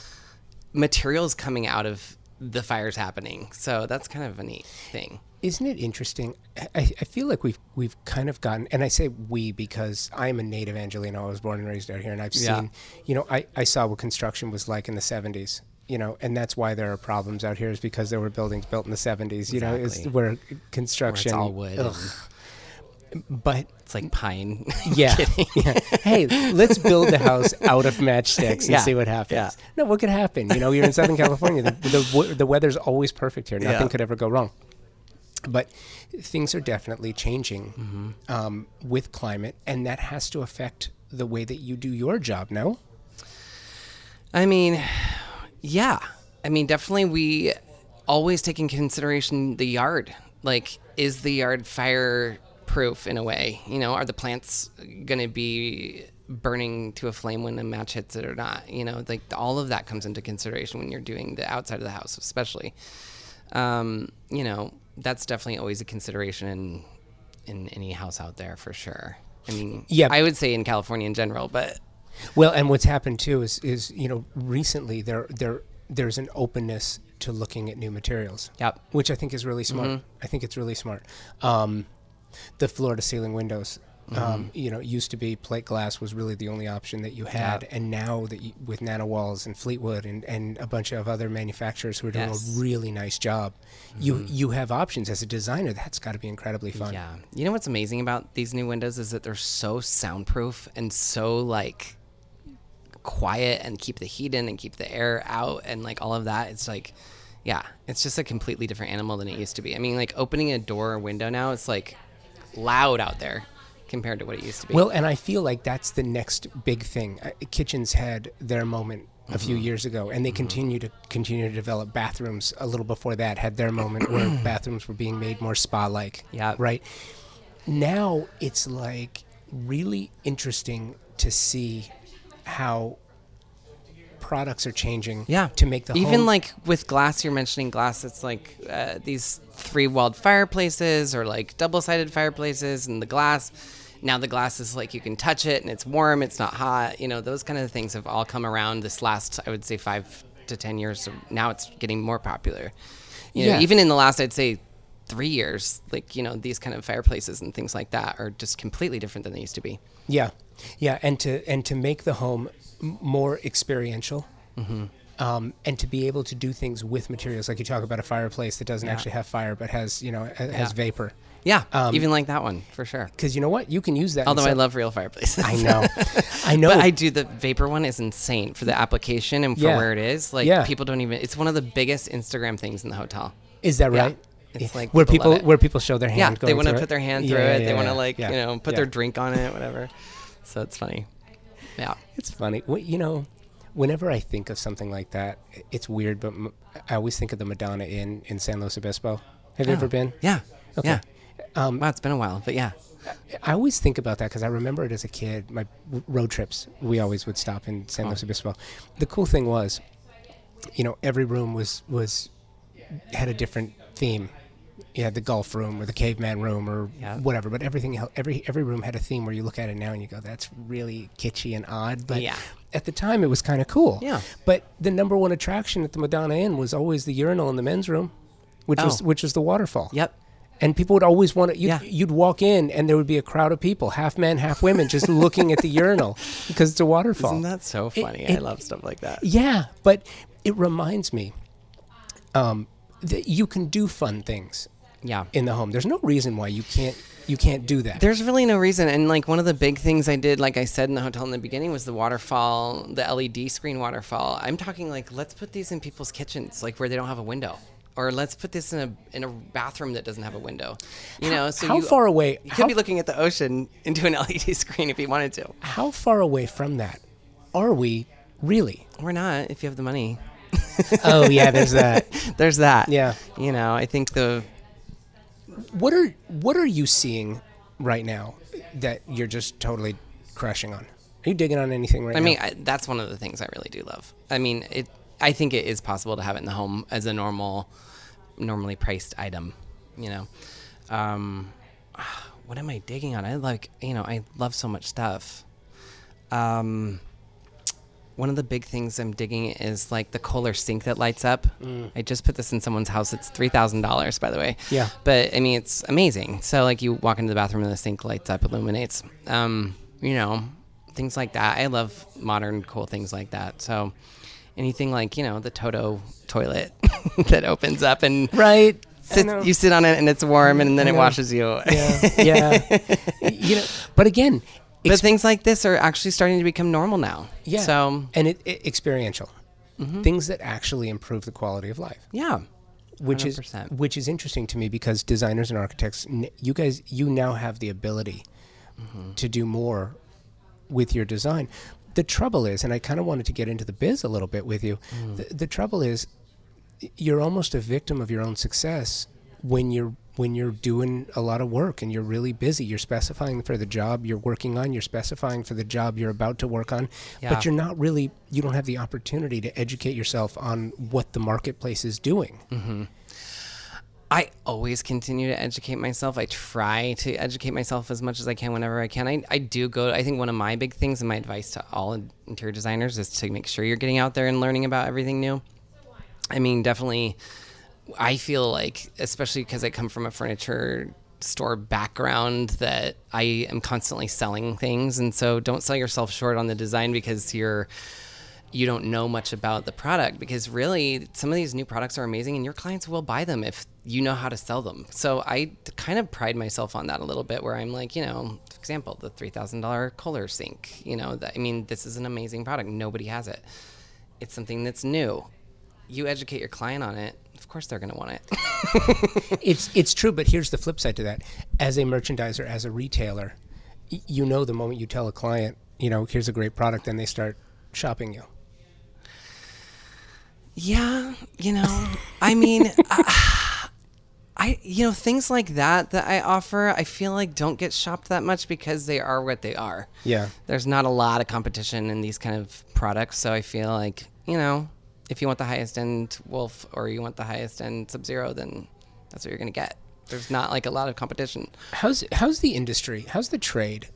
[0.74, 3.50] materials coming out of the fires happening.
[3.52, 5.20] So that's kind of a neat thing.
[5.42, 6.36] Isn't it interesting?
[6.76, 10.28] I, I feel like we've we've kind of gotten, and I say we because I
[10.28, 11.16] am a native Angeleno.
[11.18, 12.60] I was born and raised out here, and I've Yeah.
[12.60, 12.72] seen,
[13.06, 15.62] you know, I, I saw what construction was like in the '70s.
[15.92, 18.66] You know, and that's why there are problems out here is because there were buildings
[18.66, 19.52] built in the '70s.
[19.54, 20.38] You know, is where Where
[20.72, 21.30] construction.
[21.32, 21.78] it's all wood.
[23.12, 24.66] and But It's like pine.
[24.94, 25.16] yeah,
[25.56, 25.74] yeah.
[26.02, 28.80] Hey, let's build the house out of matchsticks and Yeah.
[28.80, 29.36] see what happens.
[29.58, 29.66] Yeah.
[29.78, 30.50] No, what could happen?
[30.50, 31.62] You know, you're in Southern California.
[31.64, 33.60] The, the, the weather's always perfect here.
[33.60, 34.52] Nothing could ever go wrong.
[35.46, 35.70] But
[36.18, 38.10] things are definitely changing Mm-hmm.
[38.32, 42.50] um, with climate, and that has to affect the way that you do your job.
[42.50, 42.78] No.
[44.34, 44.82] I mean,
[45.62, 46.00] yeah.
[46.44, 47.54] I mean, definitely we
[48.08, 50.14] always take in consideration the yard.
[50.44, 53.62] Like, is the yard fireproof in a way?
[53.68, 54.70] You know, are the plants
[55.06, 58.70] going to be burning to a flame when a match hits it or not?
[58.70, 61.84] You know, like all of that comes into consideration when you're doing the outside of
[61.84, 62.74] the house, especially.
[63.52, 66.84] Um, you know, that's definitely always a consideration in
[67.48, 69.18] in any house out there for sure.
[69.48, 70.10] I mean, Yeah.
[70.12, 71.80] I would say in California in general, but
[72.36, 77.00] Well, and what's happened too is is you know recently there there there's an openness
[77.20, 78.50] to looking at new materials.
[78.60, 78.80] Yep.
[78.92, 80.02] Which I think is really smart.
[80.24, 81.06] I think it's really smart.
[81.42, 81.86] Um,
[82.58, 83.80] the floor to ceiling windows.
[84.14, 87.24] Um, you know, used to be plate glass was really the only option that you
[87.24, 87.72] had, Yep.
[87.72, 92.00] and now that you, with NanaWalls and Fleetwood and, and a bunch of other manufacturers
[92.00, 92.58] who are doing Yes.
[92.58, 93.54] a really nice job,
[93.98, 95.72] you you have options as a designer.
[95.72, 96.92] That's got to be incredibly fun.
[96.94, 97.16] Yeah.
[97.34, 101.38] You know what's amazing about these new windows is that they're so soundproof and so
[101.40, 101.96] like
[103.04, 106.26] quiet and keep the heat in and keep the air out and like all of
[106.26, 106.50] that.
[106.50, 106.94] It's like
[107.44, 109.76] yeah, it's just a completely different animal than it used to be.
[109.76, 111.98] I mean, like opening a door or window now, it's like
[112.56, 113.46] loud out there
[113.88, 114.74] compared to what it used to be.
[114.76, 117.20] Well, and I feel like that's the next big thing.
[117.24, 119.64] Uh, Kitchens had their moment a few Mm-hmm.
[119.66, 122.54] years ago, and they continue to continue to develop bathrooms.
[122.60, 126.24] A little before that, had their moment where bathrooms were being made more spa-like.
[126.32, 126.54] Yeah.
[126.60, 126.84] Right.
[127.66, 131.90] Now it's like really interesting to see
[132.52, 132.98] how
[134.20, 135.26] products are changing.
[135.28, 135.50] Yeah.
[135.58, 138.04] To make the even home- like with glass, you're mentioning glass.
[138.04, 143.52] It's like uh, these three-walled fireplaces or like double-sided fireplaces, and the glass.
[144.04, 146.24] Now the glass is like you can touch it and it's warm.
[146.24, 147.00] It's not hot.
[147.00, 149.78] You know those kind of things have all come around this last, I would say,
[149.78, 151.02] five to ten years.
[151.02, 152.72] So now it's getting more popular.
[153.34, 153.60] You know, Yeah.
[153.62, 154.60] even in the last, I'd say.
[155.12, 158.58] Three years, like you know, these kind of fireplaces and things like that are just
[158.58, 159.80] completely different than they used to be.
[160.08, 160.30] Yeah,
[160.80, 162.50] yeah, and to and to make the home
[162.82, 164.26] more experiential,
[164.58, 164.86] Mm-hmm.
[165.24, 168.04] um, and to be able to do things with materials like you talk about a
[168.04, 168.94] fireplace that doesn't Yeah.
[168.94, 170.68] actually have fire but has you know has Yeah.
[170.74, 171.12] vapor.
[171.44, 173.10] Yeah, Um, even like that one for sure.
[173.12, 174.28] Because you know what, you can use that.
[174.28, 175.44] Although I love real fireplaces.
[175.44, 175.88] I know,
[176.46, 176.70] I know.
[176.70, 179.78] But I do the vapor one is insane for the application and for Yeah.
[179.78, 180.34] where it is.
[180.34, 181.20] Like people don't even.
[181.20, 183.34] It's one of the biggest Instagram things in the hotel.
[183.64, 184.18] Is that right?
[184.54, 186.38] It's like where people where people show their hand.
[186.42, 187.66] Yeah, they want to put their hand through yeah, it.
[187.66, 189.90] They want to like you know put their drink on it, whatever.
[190.44, 191.06] So it's funny.
[191.78, 191.94] Yeah.
[192.18, 192.62] It's funny.
[192.70, 193.26] Wh- You know,
[193.74, 195.38] whenever I think of something like that,
[195.72, 196.54] it's weird, but m-
[196.90, 199.22] I always think of the Madonna Inn in San Luis Obispo.
[199.56, 200.12] Have you Oh, ever been?
[200.22, 200.42] Yeah.
[200.78, 200.90] Okay.
[200.90, 201.02] Yeah.
[201.56, 202.72] Um, Wow, it's been a while, but yeah.
[203.42, 205.50] I always think about that because I remember it as a kid.
[205.50, 208.10] My w- road trips, we always would stop in San Oh.
[208.10, 208.54] Luis Obispo.
[209.00, 209.80] The cool thing was,
[210.76, 212.30] you know, every room was was
[213.14, 214.30] had a different theme.
[214.96, 217.18] You had the golf room or the caveman room or Yeah.
[217.18, 219.92] whatever, but everything every every room had a theme where you look at it now
[219.94, 222.08] and you go, that's really kitschy and odd.
[222.08, 222.36] But Yeah.
[222.74, 224.00] at the time, it was kind of cool.
[224.02, 224.22] Yeah.
[224.46, 227.62] But the number one attraction at the Madonna Inn was always the urinal in the
[227.64, 228.12] men's room,
[228.66, 229.06] which was Oh.
[229.06, 229.90] which was the waterfall.
[229.94, 230.14] Yep.
[230.64, 231.58] And people would always want to.
[231.58, 231.80] You'd, Yeah.
[231.82, 234.88] you'd walk in, and there would be a crowd of people, half men, half women,
[234.90, 236.18] just looking at the urinal
[236.48, 237.32] because it's a waterfall.
[237.32, 238.26] Isn't that so funny?
[238.26, 239.24] it- I love stuff like that.
[239.24, 240.06] Yeah, but
[240.44, 241.34] it reminds me
[242.36, 242.68] um,
[243.02, 244.68] that you can do fun things
[245.04, 245.26] Yeah.
[245.34, 245.72] in the home.
[245.72, 246.96] There's no reason why you can't
[247.28, 248.02] you can't do that.
[248.02, 248.88] There's really no reason.
[248.90, 251.24] And like one of the big things I did, like I said in the hotel
[251.24, 254.40] in the beginning, was the waterfall, the LED screen waterfall.
[254.42, 257.24] I'm talking like let's put these in people's kitchens, like where they don't have a
[257.24, 257.58] window,
[257.96, 260.78] or let's put this in a in a bathroom that doesn't have a window.
[261.22, 262.40] You know, so how you, far away?
[262.44, 265.32] You how, could be looking at the ocean into an LED screen if you wanted
[265.34, 265.52] to.
[265.60, 267.00] how far away from that
[267.54, 268.08] are we
[268.42, 268.88] really?
[269.00, 270.18] We're not if you have the money.
[271.04, 272.08] Oh yeah, there's that.
[272.38, 272.90] There's that.
[272.90, 273.14] Yeah.
[273.38, 274.44] You know, I think the
[275.74, 277.42] What are what are you seeing
[277.80, 278.36] right now
[278.76, 279.96] that you're just totally
[280.36, 280.86] crushing on?
[281.26, 282.18] Are you digging on anything right now?
[282.18, 282.26] I now?
[282.26, 284.14] mean, I, that's one of the things I really do love.
[284.30, 284.88] I mean, it.
[285.20, 287.70] I think it is possible to have it in the home as a normal,
[288.38, 289.54] normally priced item.
[289.98, 290.28] You know,
[290.90, 291.54] um,
[292.48, 293.24] what am I digging on?
[293.26, 295.44] I like, you know, I love so much stuff.
[296.32, 297.00] Um,
[298.16, 301.48] one of the big things I'm digging is like the Kohler sink that lights up.
[301.96, 303.14] I just put this in someone's house.
[303.14, 304.58] It's three thousand dollars, by the way.
[304.70, 304.90] Yeah.
[305.04, 306.42] But I mean, it's amazing.
[306.42, 309.04] So like, you walk into the bathroom and the sink lights up, illuminates.
[309.28, 310.44] Um, you know,
[310.94, 311.58] things like that.
[311.58, 313.62] I love modern, cool things like that.
[313.62, 313.94] So
[314.58, 316.72] anything like you know the Toto toilet
[317.30, 318.84] that opens up and right.
[319.04, 321.60] Sits, you sit on it and it's warm and then it washes you.
[321.70, 322.80] yeah, yeah.
[323.32, 323.64] you know,
[323.96, 324.44] but again,
[324.84, 327.30] But things like this are actually starting to become normal now.
[327.44, 327.62] yeah.
[327.62, 329.30] So and it, it experiential
[329.80, 330.02] mm-hmm.
[330.02, 332.08] things that actually improve the quality of life.
[332.12, 332.42] yeah.
[333.00, 333.72] which is 100%.
[333.74, 336.06] which is interesting to me because designers and architects,
[336.40, 338.24] you guys, you now have the ability
[338.80, 339.14] mm-hmm.
[339.14, 339.96] to do more
[340.70, 341.48] with your design.
[341.96, 344.28] The trouble is, and I kind of wanted to get into the biz a little
[344.28, 344.80] bit with you.
[345.04, 345.18] Mm.
[345.18, 346.08] The, the trouble is,
[346.96, 349.08] you're almost a victim of your own success
[349.42, 352.66] when you're when you're doing a lot of work and you're really busy.
[352.66, 354.74] You're specifying for the job you're working on.
[354.74, 356.90] You're specifying for the job you're about to work on,
[357.22, 357.34] Yeah.
[357.34, 358.12] but you're not really.
[358.30, 362.40] You don't have the opportunity to educate yourself on what the marketplace is doing.
[362.52, 362.84] Mm-hmm.
[364.10, 366.18] I always continue to educate myself.
[366.18, 369.08] I try to educate myself as much as I can whenever I can.
[369.08, 371.64] I, I do go, I think one of my big things and my advice to
[371.72, 371.94] all
[372.28, 375.42] interior designers is to make sure you're getting out there and learning about everything new.
[376.30, 377.16] I mean, definitely,
[377.98, 383.62] I feel like, especially because I come from a furniture store background, that I am
[383.62, 385.00] constantly selling things.
[385.00, 387.68] And so don't sell yourself short on the design because you're
[388.52, 392.04] you don't know much about the product because really some of these new products are
[392.04, 394.86] amazing and your clients will buy them if you know how to sell them.
[394.90, 398.06] So I kind of pride myself on that a little bit where I'm like, you
[398.06, 402.44] know, for example, the $3,000 Kohler sink, you know, I mean, this is an amazing
[402.44, 402.70] product.
[402.70, 403.42] Nobody has it.
[404.20, 405.26] It's something that's new.
[405.88, 407.18] You educate your client on it.
[407.52, 409.40] Of course they're going to want it.
[409.42, 411.22] it's it's true, but here's the flip side to that.
[411.60, 413.36] As a merchandiser, as a retailer,
[413.92, 416.86] y- you know the moment you tell a client, you know, here's a great product,
[416.86, 417.36] then they start
[417.74, 418.24] shopping you.
[420.56, 421.88] Yeah, you know,
[422.22, 423.68] I mean, I,
[424.38, 428.08] I, you know, things like that that I offer, I feel like don't get shopped
[428.08, 429.90] that much because they are what they are.
[430.06, 430.30] Yeah.
[430.48, 434.06] There's not a lot of competition in these kind of products, so I feel like,
[434.26, 434.70] you know,
[435.12, 438.32] if you want the highest end Wolf or you want the highest end Sub Zero,
[438.32, 438.68] then
[439.10, 439.78] that's what you're gonna get.
[440.08, 441.50] There's not like a lot of competition.
[441.74, 443.06] How's how's the industry?
[443.08, 443.90] How's the trade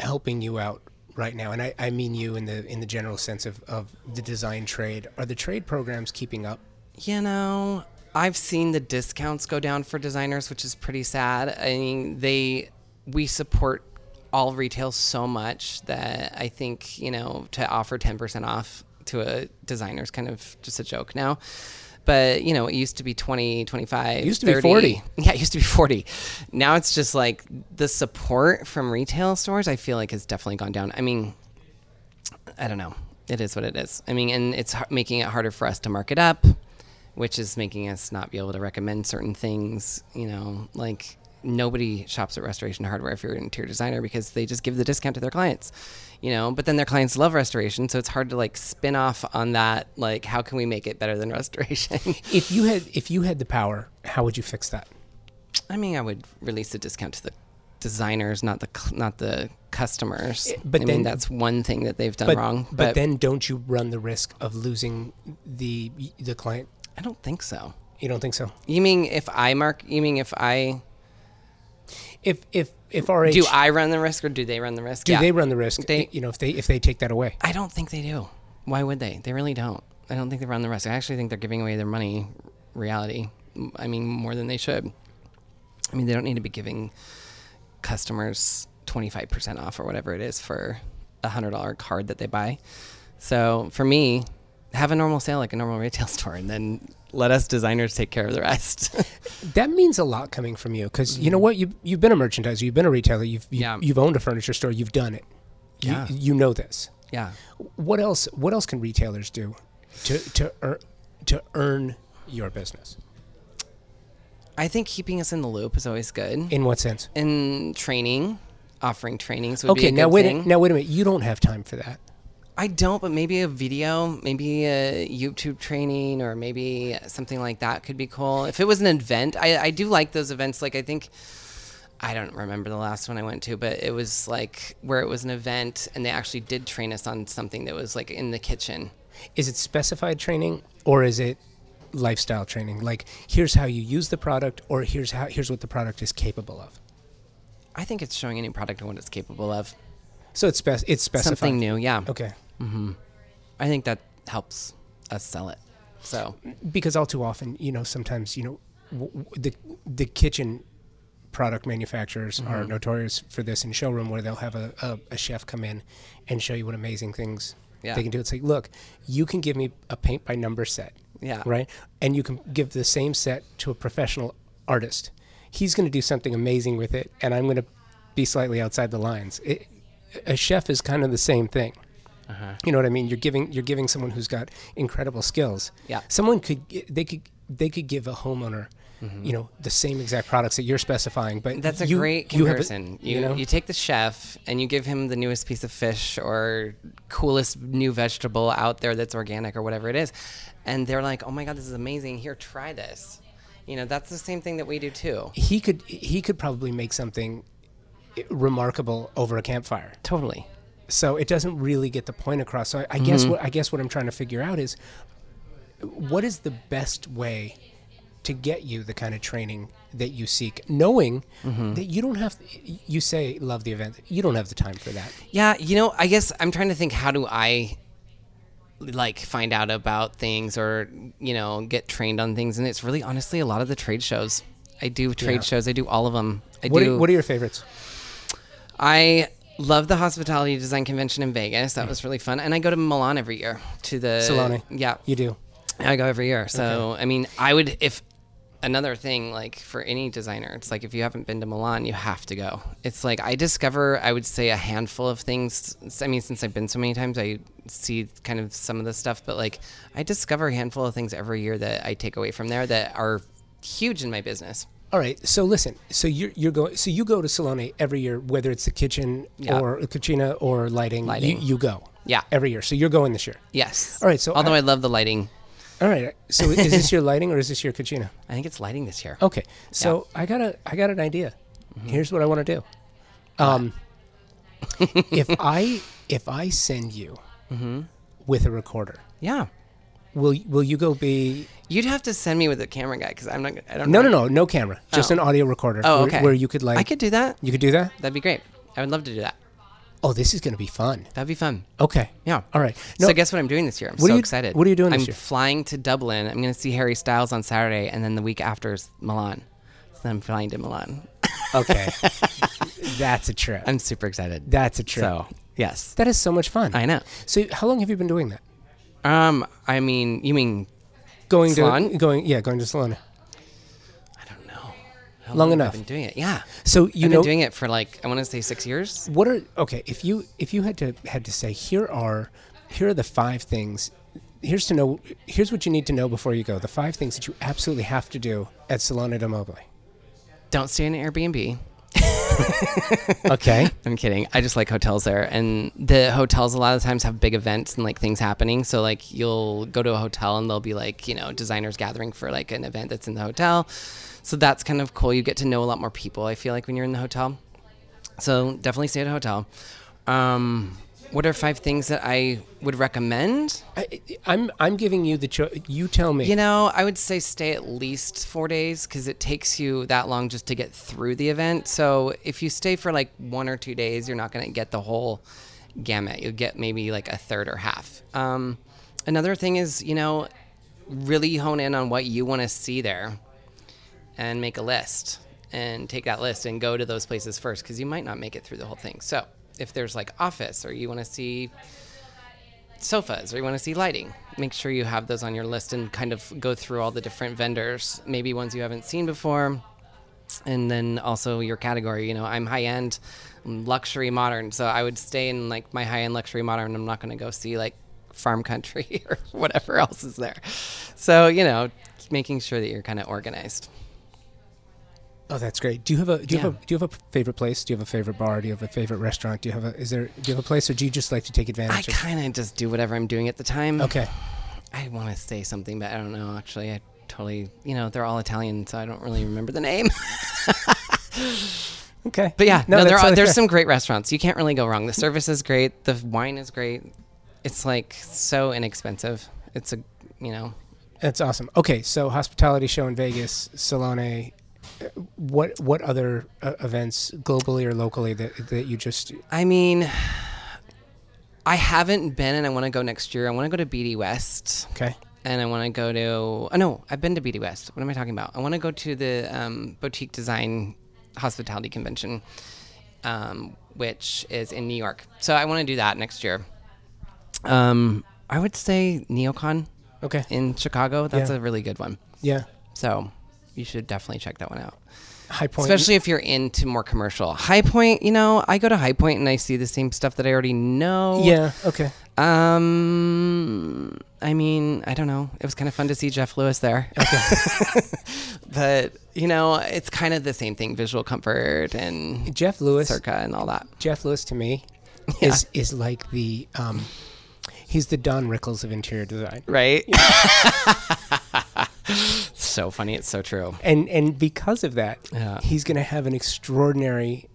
[0.00, 0.80] helping you out
[1.14, 1.52] right now?
[1.52, 4.64] And I, I mean you in the in the general sense of, of the design
[4.64, 5.08] trade.
[5.18, 6.58] Are the trade programs keeping up?
[6.98, 11.54] You know, I've seen the discounts go down for designers, which is pretty sad.
[11.60, 12.70] I mean, they
[13.06, 13.84] we support
[14.32, 19.46] all retail so much that I think, you know, to offer 10% off to a
[19.64, 21.38] designer is kind of just a joke now.
[22.04, 25.02] But, you know, it used to be 20, 25, Used to be 40.
[25.18, 26.06] Yeah, it used to be 40.
[26.52, 27.42] Now it's just like
[27.74, 30.92] the support from retail stores, I feel like has definitely gone down.
[30.96, 31.34] I mean,
[32.56, 32.94] I don't know.
[33.28, 34.04] It is what it is.
[34.06, 36.46] I mean, and it's making it harder for us to mark it up,
[37.14, 40.04] which is making us not be able to recommend certain things.
[40.14, 44.46] You know, like nobody shops at Restoration Hardware if you're an interior designer because they
[44.46, 45.72] just give the discount to their clients.
[46.26, 49.24] You know, but then their clients love restoration, so it's hard to like spin off
[49.32, 49.86] on that.
[49.96, 52.00] Like, how can we make it better than restoration?
[52.32, 54.88] If you had if you had the power, how would you fix that?
[55.70, 57.30] I mean, I would release a discount to the
[57.78, 60.50] designers, not the not the customers.
[60.52, 62.66] Eh, but I then- mean, that's one thing that they've done But, wrong.
[62.72, 65.12] but then don't you run the risk of losing
[65.46, 66.68] the the client?
[66.98, 67.72] I don't think so.
[68.00, 68.50] You don't think so?
[68.66, 69.84] You mean if I mark?
[69.86, 70.82] You mean if I
[72.22, 75.06] If if if RH do I run the risk or do they run the risk?
[75.06, 75.20] do Yeah.
[75.20, 75.82] they run the risk?
[75.86, 77.36] They- you know, if they if they take that away.
[77.40, 78.28] I don't think they do.
[78.64, 79.20] Why would they?
[79.22, 79.82] They really don't.
[80.10, 80.86] I don't think they run the risk.
[80.86, 82.28] I actually think they're giving away their money.
[82.74, 83.28] Reality.
[83.76, 84.92] I mean, more than they should.
[85.92, 86.90] I mean, they don't need to be giving
[87.82, 90.78] customers twenty five percent off or whatever it is for
[91.22, 92.58] a hundred dollar card that they buy.
[93.18, 94.24] So for me,
[94.74, 98.10] have a normal sale like a normal retail store, and then let us designers take
[98.10, 98.94] care of the rest.
[99.54, 102.16] That means a lot coming from you because you know what you you've been a
[102.16, 103.78] merchandiser, you've been a retailer, you've you've, Yeah.
[103.80, 105.24] you've owned a furniture store, you've done it.
[105.82, 106.06] You, Yeah.
[106.08, 106.90] you know this.
[107.12, 107.32] yeah.
[107.76, 108.26] What else?
[108.32, 109.54] What else can retailers do
[110.04, 110.78] to to earn
[111.26, 111.96] to earn
[112.28, 112.96] your business?
[114.58, 116.50] I think keeping us in the loop is always good.
[116.52, 117.08] In what sense?
[117.14, 118.38] In training,
[118.82, 120.26] offering trainings would be Okay, now wait.
[120.26, 120.88] A, now wait a minute.
[120.88, 122.00] You don't have time for that.
[122.58, 127.82] I don't, but maybe a video, maybe a YouTube training, or maybe something like that
[127.82, 128.46] could be cool.
[128.46, 130.62] If it was an event, I, I do like those events.
[130.62, 131.10] Like I think,
[132.00, 135.08] I don't remember the last one I went to, but it was like where it
[135.08, 138.30] was an event and they actually did train us on something that was like in
[138.30, 138.90] the kitchen.
[139.34, 141.38] Is it specified training or is it
[141.92, 142.80] lifestyle training?
[142.80, 146.12] Like here's how you use the product, or here's how here's what the product is
[146.12, 146.78] capable of.
[147.74, 149.74] I think it's showing any product and what it's capable of.
[150.32, 151.38] So it's spec it's specified.
[151.38, 152.02] Something new, yeah.
[152.08, 152.32] Okay.
[152.60, 153.98] I think that
[154.28, 154.74] helps
[155.10, 155.58] us sell it.
[156.00, 156.36] So
[156.70, 158.60] because all too often, you know, sometimes you know,
[158.92, 159.54] w- w- the
[159.86, 160.62] the kitchen
[161.32, 162.68] product manufacturers are Mm-hmm.
[162.70, 165.82] notorious for this in showroom where they'll have a, a, a chef come in
[166.28, 167.94] and show you what amazing things Yeah.
[167.94, 168.20] they can do.
[168.20, 168.70] It's like, look,
[169.06, 171.42] you can give me a paint by number set, Yeah.
[171.44, 171.68] right,
[172.00, 174.34] and you can give the same set to a professional
[174.66, 175.10] artist.
[175.50, 177.66] He's going to do something amazing with it, and I'm going to
[178.14, 179.40] be slightly outside the lines.
[179.44, 179.66] It,
[180.26, 181.72] a chef is kind of the same thing.
[182.28, 182.54] Uh-huh.
[182.64, 183.06] You know what I mean?
[183.08, 185.70] You're giving you're giving someone who's got incredible skills.
[185.88, 186.00] Yeah.
[186.08, 188.66] Someone could they could they could give a homeowner,
[189.22, 191.60] you know, the same exact products that you're specifying, but Mm-hmm.
[191.60, 192.98] That's a you- great you have a- comparison.
[193.00, 195.70] You, you know, you take the chef and you give him the newest piece of
[195.70, 196.74] fish or
[197.08, 200.12] coolest new vegetable out there that's organic or whatever it is,
[200.64, 202.18] and they're like, "Oh my god, this is amazing!
[202.18, 203.20] Here, try this."
[203.68, 205.30] You know, that's the same thing that we do too.
[205.34, 207.44] he could he could probably make something
[208.30, 209.92] remarkable over a campfire.
[210.02, 210.46] Totally.
[210.88, 212.68] So it doesn't really get the point across.
[212.70, 213.30] So I, I guess Mm-hmm.
[213.32, 214.76] what I guess what I'm trying to figure out is
[215.80, 217.56] what is the best way
[218.22, 221.74] to get you the kind of training that you seek, knowing Mm-hmm.
[221.74, 222.36] that you don't have.
[222.86, 224.00] You say love the event.
[224.08, 225.12] You don't have the time for that.
[225.30, 227.76] Yeah, you know, I guess I'm trying to think how do I
[228.80, 233.02] like find out about things or, you know, get trained on things and it's really
[233.02, 234.42] honestly a lot of the trade shows.
[234.82, 235.40] I do trade Yeah.
[235.40, 235.66] shows.
[235.66, 236.42] I do all of them.
[236.62, 237.64] I What do are, what are your favorites?
[238.78, 239.28] I
[239.58, 241.74] love the hospitality design convention in Vegas.
[241.74, 242.40] That was really fun.
[242.40, 244.62] And I go to Milan every year to the Salone.
[244.70, 244.96] Yeah.
[245.04, 245.36] You do.
[245.78, 246.48] I go every year.
[246.48, 248.02] So, I mean, I would if
[248.62, 251.92] another thing like for any designer, it's like if you haven't been to Milan, you
[251.92, 252.62] have to go.
[252.82, 255.76] It's like I discover I would say a handful of things.
[256.00, 258.92] I mean, since I've been so many times, I see kind of some of the
[258.92, 259.60] stuff, but like
[259.94, 262.96] I discover a handful of things every year that I take away from there that
[262.96, 263.20] are
[263.62, 264.66] huge in my business.
[264.92, 265.18] All right.
[265.26, 265.74] So listen.
[265.90, 266.76] So you're you're going.
[266.76, 269.58] So you go to Salone every year, whether it's the kitchen Yeah.
[269.60, 271.06] or cucina or lighting.
[271.06, 271.40] Lighting.
[271.40, 271.82] You, you go.
[272.04, 272.22] Yeah.
[272.30, 272.62] Every year.
[272.62, 273.36] So you're going this year.
[273.52, 273.98] Yes.
[274.00, 275.28] All right, so although I- I love the lighting,
[275.82, 276.14] All right.
[276.30, 278.10] So is this your lighting or is this your cucina?
[278.28, 279.18] I think it's lighting this year.
[279.20, 279.42] Okay.
[279.72, 281.34] So I got a I got an idea.
[281.76, 281.88] Mm-hmm.
[281.88, 282.62] Here's what I want to do.
[283.42, 283.72] Um,
[285.10, 287.16] if I if I send you
[287.50, 287.82] Mm-hmm.
[288.26, 289.46] with a recorder, Yeah.
[290.16, 291.46] Will will you go be?
[291.68, 293.52] You'd have to send me with a camera guy because I'm not.
[293.70, 293.90] I don't.
[293.90, 294.08] No, know.
[294.08, 294.80] no, no, no camera.
[294.92, 295.14] Just Oh.
[295.14, 295.82] an audio recorder.
[295.84, 296.22] Oh, where, okay.
[296.22, 297.36] Where you could like I could do that.
[297.42, 297.92] you could do that.
[298.00, 298.40] That'd be great.
[298.76, 299.36] I would love to do that.
[300.02, 301.06] Oh, this is going to be fun.
[301.14, 301.64] That'd be fun.
[301.80, 302.10] Okay.
[302.24, 302.42] Yeah.
[302.54, 302.76] All right.
[303.00, 303.90] so guess what I'm doing this year?
[303.90, 304.54] I'm so you- excited.
[304.54, 305.14] what are you doing I'm this year?
[305.14, 306.26] flying to Dublin.
[306.28, 309.42] I'm going to see Harry Styles on Saturday, and then the week after is Milan.
[309.94, 311.02] So then I'm flying to Milan.
[311.54, 311.88] Okay.
[312.98, 313.62] That's a trip.
[313.66, 314.50] I'm super excited.
[314.50, 315.04] That's a trip.
[315.04, 316.74] So yes, that is so much fun.
[316.74, 317.00] I know.
[317.24, 318.40] So how long have you been doing that?
[319.06, 320.66] Um, I mean, you mean
[321.28, 321.90] Going Salon?
[321.90, 322.96] to going yeah, going to Salone.
[324.20, 324.72] I don't know.
[325.24, 325.72] How Long I enough.
[325.72, 326.16] been doing it.
[326.16, 326.42] Yeah.
[326.64, 329.08] So you I've know been doing it for like I want to say six years.
[329.12, 332.30] what are okay if you if you had to had to say here are
[332.68, 333.90] here are the five things
[334.42, 337.14] here's to know here's what you need to know before you go the five things
[337.16, 339.58] that you absolutely have to do at Salone del Mobile.
[340.50, 341.58] Don't stay in an Airbnb.
[343.30, 343.68] Okay.
[343.84, 344.26] I'm kidding.
[344.32, 347.74] I just like hotels there, and the hotels a lot of times have big events
[347.74, 348.64] and like things happening.
[348.64, 352.12] So like you'll go to a hotel and there'll be like you know designers gathering
[352.12, 353.66] for like an event that's in the hotel.
[354.22, 355.12] So that's kind of cool.
[355.12, 356.24] You get to know a lot more people.
[356.26, 357.38] I feel like when you're in the hotel.
[358.18, 359.46] So definitely stay at a hotel.
[360.06, 360.76] Um,
[361.10, 363.62] what are five things that I would recommend?
[363.76, 366.26] I, I'm I'm giving you the cho- you tell me.
[366.26, 370.08] You know, I would say stay at least four days because it takes you that
[370.08, 371.68] long just to get through the event.
[371.68, 374.70] So if you stay for like one or two days, you're not going to get
[374.70, 375.22] the whole
[375.82, 376.20] gamut.
[376.20, 378.02] You'll get maybe like a third or half.
[378.14, 378.58] Um,
[379.06, 380.28] another thing is, you know,
[380.88, 383.18] really hone in on what you want to see there
[384.18, 385.20] and make a list
[385.52, 388.34] and take that list and go to those places first because you might not make
[388.36, 389.00] it through the whole thing.
[389.00, 389.26] So
[389.58, 391.50] if there's like office or you want to see
[392.78, 395.72] sofas or you want to see lighting, make sure you have those on your list
[395.72, 399.60] and kind of go through all the different vendors, maybe ones you haven't seen before.
[400.44, 402.98] And then also your category, you know, I'm high end,
[403.44, 404.50] luxury modern.
[404.52, 406.74] So I would stay in like my high end luxury modern.
[406.74, 407.74] I'm not going to go see like
[408.12, 410.36] farm country or whatever else is there.
[410.96, 411.70] So, you know,
[412.10, 413.70] making sure that you're kind of organized.
[415.28, 415.84] Oh, that's great.
[415.84, 417.64] Do you have a do you have a do you have a favorite place?
[417.64, 418.40] Do you have a favorite bar?
[418.40, 419.40] Do you have a favorite restaurant?
[419.40, 421.10] Do you have a is there do you have a place or do you just
[421.10, 423.44] like to take advantage of I kind of just do whatever I'm doing at the
[423.44, 423.80] time.
[423.80, 424.06] Okay.
[424.72, 426.36] I want to say something, but I don't know.
[426.36, 429.88] Actually, I totally, you know, they're all Italian, so I don't really remember the name.
[432.06, 432.32] Okay.
[432.36, 433.34] But yeah, no, that's there are, totally there's fair.
[433.34, 434.12] some great restaurants.
[434.12, 434.86] You can't really go wrong.
[434.86, 435.84] The service is great.
[435.84, 436.82] The wine is great.
[437.42, 439.28] It's like so inexpensive.
[439.54, 439.78] It's a,
[440.20, 440.54] you know,
[441.00, 441.50] That's awesome.
[441.56, 444.30] Okay, so hospitality show in Vegas, Salone.
[445.16, 449.88] What what other uh, events globally or locally that that you just I mean,
[451.46, 453.26] I haven't been, and I want to go next year.
[453.26, 454.68] I want to go to BD West.
[454.72, 454.94] okay?
[455.24, 456.08] and I want to go to.
[456.52, 457.70] Oh no, I've been to BD West.
[457.74, 458.36] What am I talking about?
[458.36, 460.74] I want to go to the um, boutique design
[461.16, 462.22] hospitality convention,
[463.02, 465.04] um, which is in New York.
[465.20, 466.44] So I want to do that next year.
[467.44, 469.66] Um, I would say Neocon
[470.02, 470.24] Okay.
[470.30, 471.08] in Chicago.
[471.08, 471.36] That's Yeah.
[471.36, 471.98] a really good one.
[472.20, 472.44] Yeah.
[472.74, 473.10] So
[473.56, 474.78] you should definitely check that one out.
[475.28, 475.68] High point.
[475.68, 477.34] Especially if you're into more commercial.
[477.34, 480.14] High Point, you know, I go to High Point and I see the same stuff
[480.16, 481.20] that I already know.
[481.24, 481.50] Yeah.
[481.64, 481.90] Okay.
[482.16, 485.30] Um, I mean, I don't know.
[485.40, 486.88] It was kind of fun to see Jeff Lewis there.
[486.96, 487.80] Okay.
[488.52, 492.86] but you know, it's kind of the same thing: visual comfort and Jeff Lewis.
[492.88, 493.66] circa and all that.
[493.80, 494.64] Jeff Lewis to me
[495.20, 495.28] Yeah.
[495.30, 496.82] is is like the um,
[497.66, 499.42] he's the Don Rickles of interior design.
[499.46, 499.84] Right?
[502.56, 502.94] so funny.
[502.94, 503.54] It's so true.
[503.62, 505.38] and and because of that, Yeah.
[505.42, 507.28] he's going to have an extraordinary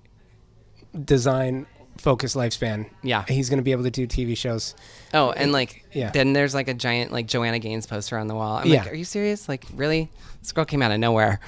[1.05, 1.65] design
[1.97, 2.89] focused lifespan.
[3.03, 3.23] Yeah.
[3.27, 4.73] he's going to be able to do TV shows.
[5.13, 6.09] Oh, and like, Yeah.
[6.09, 8.57] then there's like a giant like Joanna Gaines poster on the wall.
[8.57, 8.79] I'm Yeah.
[8.83, 9.47] like, are you serious?
[9.47, 10.09] Like, really?
[10.41, 11.39] This girl came out of nowhere.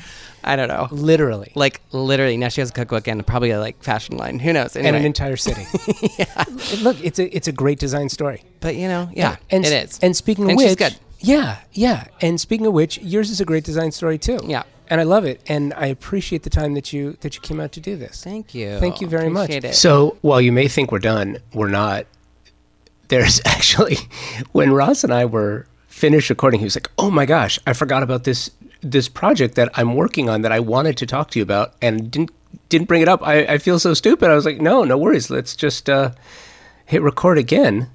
[0.44, 0.88] I don't know.
[0.92, 4.38] Literally, Like literally, now she has a cookbook and probably a like fashion line.
[4.40, 4.76] Who knows?
[4.76, 5.66] and an entire city.
[6.20, 6.44] yeah.
[6.82, 8.44] Look, it's a it's a great design story.
[8.60, 10.00] but you know, yeah, and it is.
[10.04, 10.96] And speaking of which, she's good.
[11.24, 12.06] Yeah, yeah.
[12.22, 14.40] And speaking of which, yours is a great design story too.
[14.46, 14.64] Yeah.
[14.90, 17.72] and I love it, and I appreciate the time that you that you came out
[17.72, 18.22] to do this.
[18.24, 18.78] Thank you.
[18.80, 19.50] Thank you very much.
[19.50, 19.74] It.
[19.74, 22.06] So while you may think we're done, we're not.
[23.08, 23.98] There's actually,
[24.52, 28.04] when Ross and I were finished recording, he was like, "Oh my gosh, I forgot
[28.04, 28.52] about this
[28.82, 32.12] this project that I'm working on that I wanted to talk to you about and
[32.12, 32.32] didn't
[32.68, 33.26] didn't bring it up.
[33.26, 35.30] I, I feel so stupid." I was like, "No, no worries.
[35.30, 36.12] Let's just uh,
[36.86, 37.88] hit record again."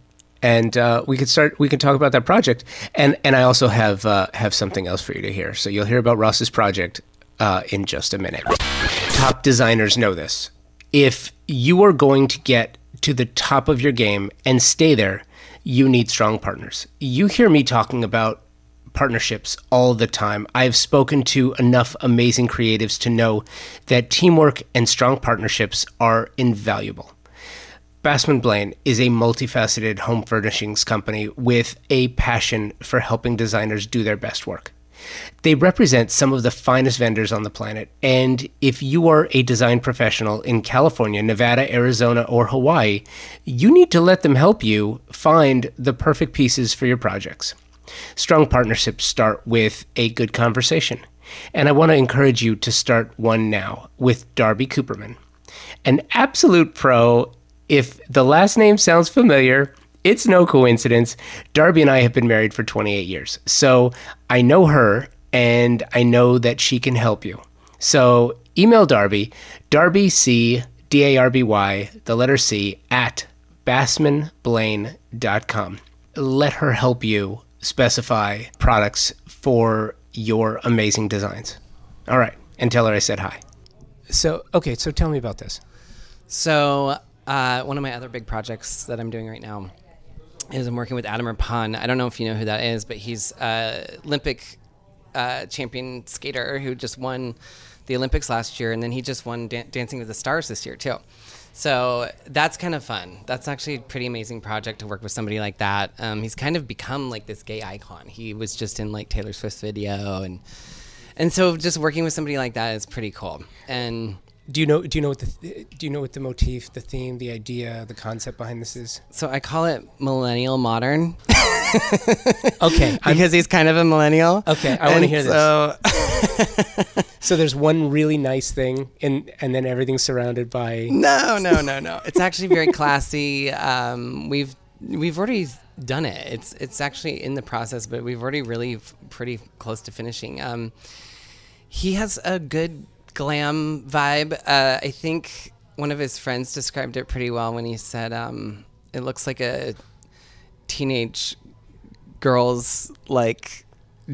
[0.42, 1.58] And uh, we could start.
[1.58, 2.64] We can talk about that project,
[2.94, 5.54] and and I also have uh, have something else for you to hear.
[5.54, 7.00] So you'll hear about Ross's project
[7.40, 8.44] uh, in just a minute.
[9.14, 10.50] Top designers know this.
[10.92, 15.24] If you are going to get to the top of your game and stay there,
[15.64, 16.86] you need strong partners.
[17.00, 18.42] You hear me talking about
[18.94, 20.46] partnerships all the time.
[20.54, 23.44] I've spoken to enough amazing creatives to know
[23.86, 27.12] that teamwork and strong partnerships are invaluable.
[28.04, 34.04] Bassman Blaine is a multifaceted home furnishings company with a passion for helping designers do
[34.04, 34.72] their best work.
[35.42, 39.42] They represent some of the finest vendors on the planet, and if you are a
[39.42, 43.02] design professional in California, Nevada, Arizona, or Hawaii,
[43.44, 47.54] you need to let them help you find the perfect pieces for your projects.
[48.14, 51.00] Strong partnerships start with a good conversation,
[51.52, 55.16] and I want to encourage you to start one now with Darby Cooperman
[55.84, 57.32] an absolute pro.
[57.68, 61.16] If the last name sounds familiar, it's no coincidence.
[61.52, 63.38] Darby and I have been married for 28 years.
[63.46, 63.92] So
[64.30, 67.40] I know her and I know that she can help you.
[67.78, 69.32] So email Darby,
[69.70, 73.26] Darby C, D A R B Y, the letter C, at
[73.66, 75.78] bassmanblaine.com.
[76.16, 81.58] Let her help you specify products for your amazing designs.
[82.08, 82.34] All right.
[82.58, 83.38] And tell her I said hi.
[84.08, 85.60] So, okay, so tell me about this.
[86.26, 86.98] So,
[87.28, 89.70] uh, one of my other big projects that I'm doing right now
[90.50, 91.74] is I'm working with Adam Rippon.
[91.74, 94.58] I don't know if you know who that is, but he's uh, Olympic
[95.14, 97.34] uh, champion skater who just won
[97.84, 100.64] the Olympics last year, and then he just won Dan- Dancing with the Stars this
[100.64, 100.96] year too.
[101.52, 103.18] So that's kind of fun.
[103.26, 105.92] That's actually a pretty amazing project to work with somebody like that.
[105.98, 108.06] Um, he's kind of become like this gay icon.
[108.06, 110.40] He was just in like Taylor Swift's video, and
[111.16, 113.42] and so just working with somebody like that is pretty cool.
[113.66, 114.16] And
[114.50, 114.82] Do you know?
[114.82, 115.66] Do you know what the?
[115.78, 119.00] Do you know what the motif, the theme, the idea, the concept behind this is?
[119.10, 121.16] so I call it millennial modern
[122.62, 124.42] Okay, I'm, because he's kind of a millennial.
[124.46, 125.32] Okay, I wanna And hear this.
[125.32, 125.76] So
[127.20, 130.88] so there's one really nice thing, and and then everything's surrounded by.
[130.90, 132.00] no, no, no, no.
[132.06, 133.52] It's actually very classy.
[133.52, 135.48] Um, we've we've already
[135.84, 136.32] done it.
[136.32, 140.40] It's it's actually in the process, but we've already really f- pretty close to finishing.
[140.40, 140.72] Um,
[141.68, 144.32] he has a good glam vibe.
[144.46, 148.64] Uh, I think one of his friends described it pretty well when he said um,
[148.92, 149.74] it looks like a
[150.66, 151.36] teenage
[152.20, 153.64] girl's like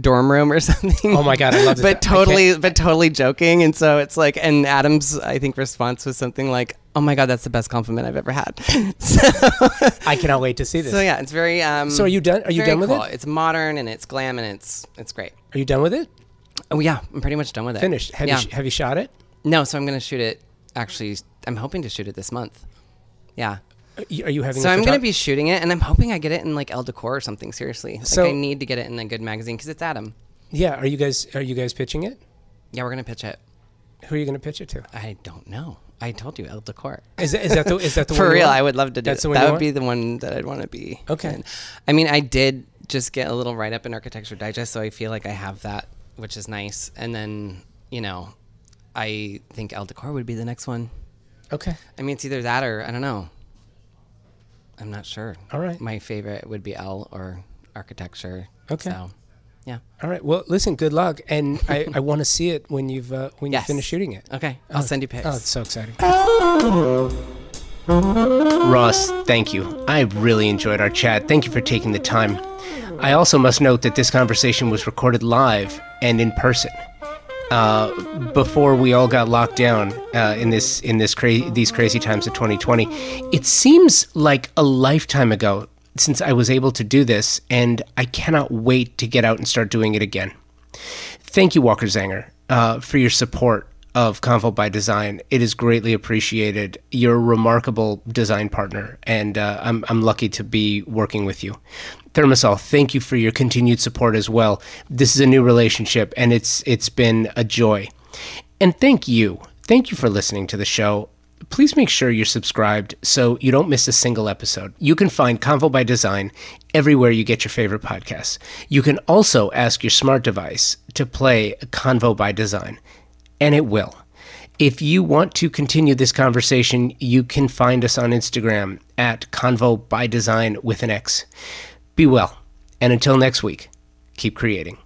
[0.00, 1.16] dorm room or something.
[1.16, 1.82] Oh my God, I love it.
[1.82, 3.62] But totally, but totally joking.
[3.62, 7.26] And so it's like, and Adam's I think response was something like, "Oh my god,
[7.26, 8.58] that's the best compliment I've ever had."
[8.98, 9.20] so,
[10.06, 10.92] I cannot wait to see this.
[10.92, 11.62] so yeah, it's very.
[11.62, 12.42] Um, So are you done?
[12.44, 13.02] Are you done with cool.
[13.02, 13.14] it?
[13.14, 15.32] It's modern and it's glam and it's it's great.
[15.54, 16.08] Are you done with it?
[16.70, 17.80] Oh yeah, I'm pretty much done with it.
[17.80, 18.12] Finished?
[18.14, 18.40] Have yeah.
[18.40, 19.10] you have you shot it?
[19.44, 20.40] no, so I'm gonna shoot it.
[20.76, 22.64] Actually, I'm hoping to shoot it this month.
[23.36, 23.58] Yeah.
[23.96, 24.60] Are you, having?
[24.60, 26.70] So I'm photo- gonna be shooting it, and I'm hoping I get it in like
[26.72, 27.52] Elle Decor or something.
[27.52, 30.14] Seriously, like So- I need to get it in a good magazine because it's Adam.
[30.50, 30.74] Yeah.
[30.80, 31.26] Are you guys?
[31.34, 32.20] Are you guys pitching it?
[32.72, 33.38] Yeah, we're gonna pitch it.
[34.06, 34.82] Who are you going to pitch it to?
[34.92, 35.78] I don't know.
[36.00, 37.00] I told you Elle Decor.
[37.18, 38.48] Is that, is that the is that the For real.
[38.48, 39.60] I would love to do That's one That would want?
[39.60, 41.00] be the one that I'd want to be.
[41.08, 41.34] Okay.
[41.36, 41.44] in.
[41.88, 44.90] I mean, I did just get a little write up in Architecture Digest, so I
[44.90, 46.90] feel like I have that, which is nice.
[46.96, 48.34] And then, you know,
[48.94, 50.90] I think Elle Decor would be the next one.
[51.52, 51.76] Okay.
[51.98, 53.28] I mean, it's either that or I don't know.
[54.78, 55.36] I'm not sure.
[55.52, 55.80] All right.
[55.80, 57.44] My favorite would be Elle or
[57.76, 58.48] Architecture.
[58.70, 58.90] Okay.
[58.90, 59.10] So,
[59.64, 59.78] yeah.
[60.02, 60.24] All right.
[60.24, 60.74] Well, listen.
[60.76, 63.62] Good luck, and I, I want to see it when you've uh, when Yes.
[63.62, 64.28] you finish shooting it.
[64.32, 64.58] Okay.
[64.70, 65.26] I'll send you pics.
[65.26, 65.94] Oh, it's so exciting.
[67.86, 69.84] Ross, thank you.
[69.86, 71.28] I really enjoyed our chat.
[71.28, 72.38] Thank you for taking the time.
[73.00, 76.70] I also must note that this conversation was recorded live and in person.
[77.50, 77.90] Uh,
[78.32, 82.26] before we all got locked down uh, in this in this cra- these crazy times
[82.26, 82.86] of 2020,
[83.32, 88.04] it seems like a lifetime ago since I was able to do this, and I
[88.04, 90.32] cannot wait to get out and start doing it again.
[91.20, 95.20] Thank you, Walker Zanger, uh, for your support of Convo by Design.
[95.30, 96.78] It is greatly appreciated.
[96.90, 101.56] You're a remarkable design partner, and uh, I'm, I'm lucky to be working with you.
[102.14, 104.62] ThermaSol, thank you for your continued support as well.
[104.88, 107.88] This is a new relationship, and it's it's been a joy.
[108.60, 109.40] And thank you.
[109.66, 111.08] Thank you for listening to the show.
[111.50, 114.72] Please make sure you're subscribed so you don't miss a single episode.
[114.78, 116.30] You can find Convo by Design
[116.72, 118.38] everywhere you get your favorite podcasts.
[118.68, 122.78] You can also ask your smart device to play Convo by Design,
[123.40, 123.94] and it will.
[124.58, 129.88] If you want to continue this conversation, you can find us on Instagram at Convo
[129.88, 131.26] by Design with an X.
[131.96, 132.38] Be well,
[132.80, 133.70] and until next week,
[134.16, 134.78] keep creating.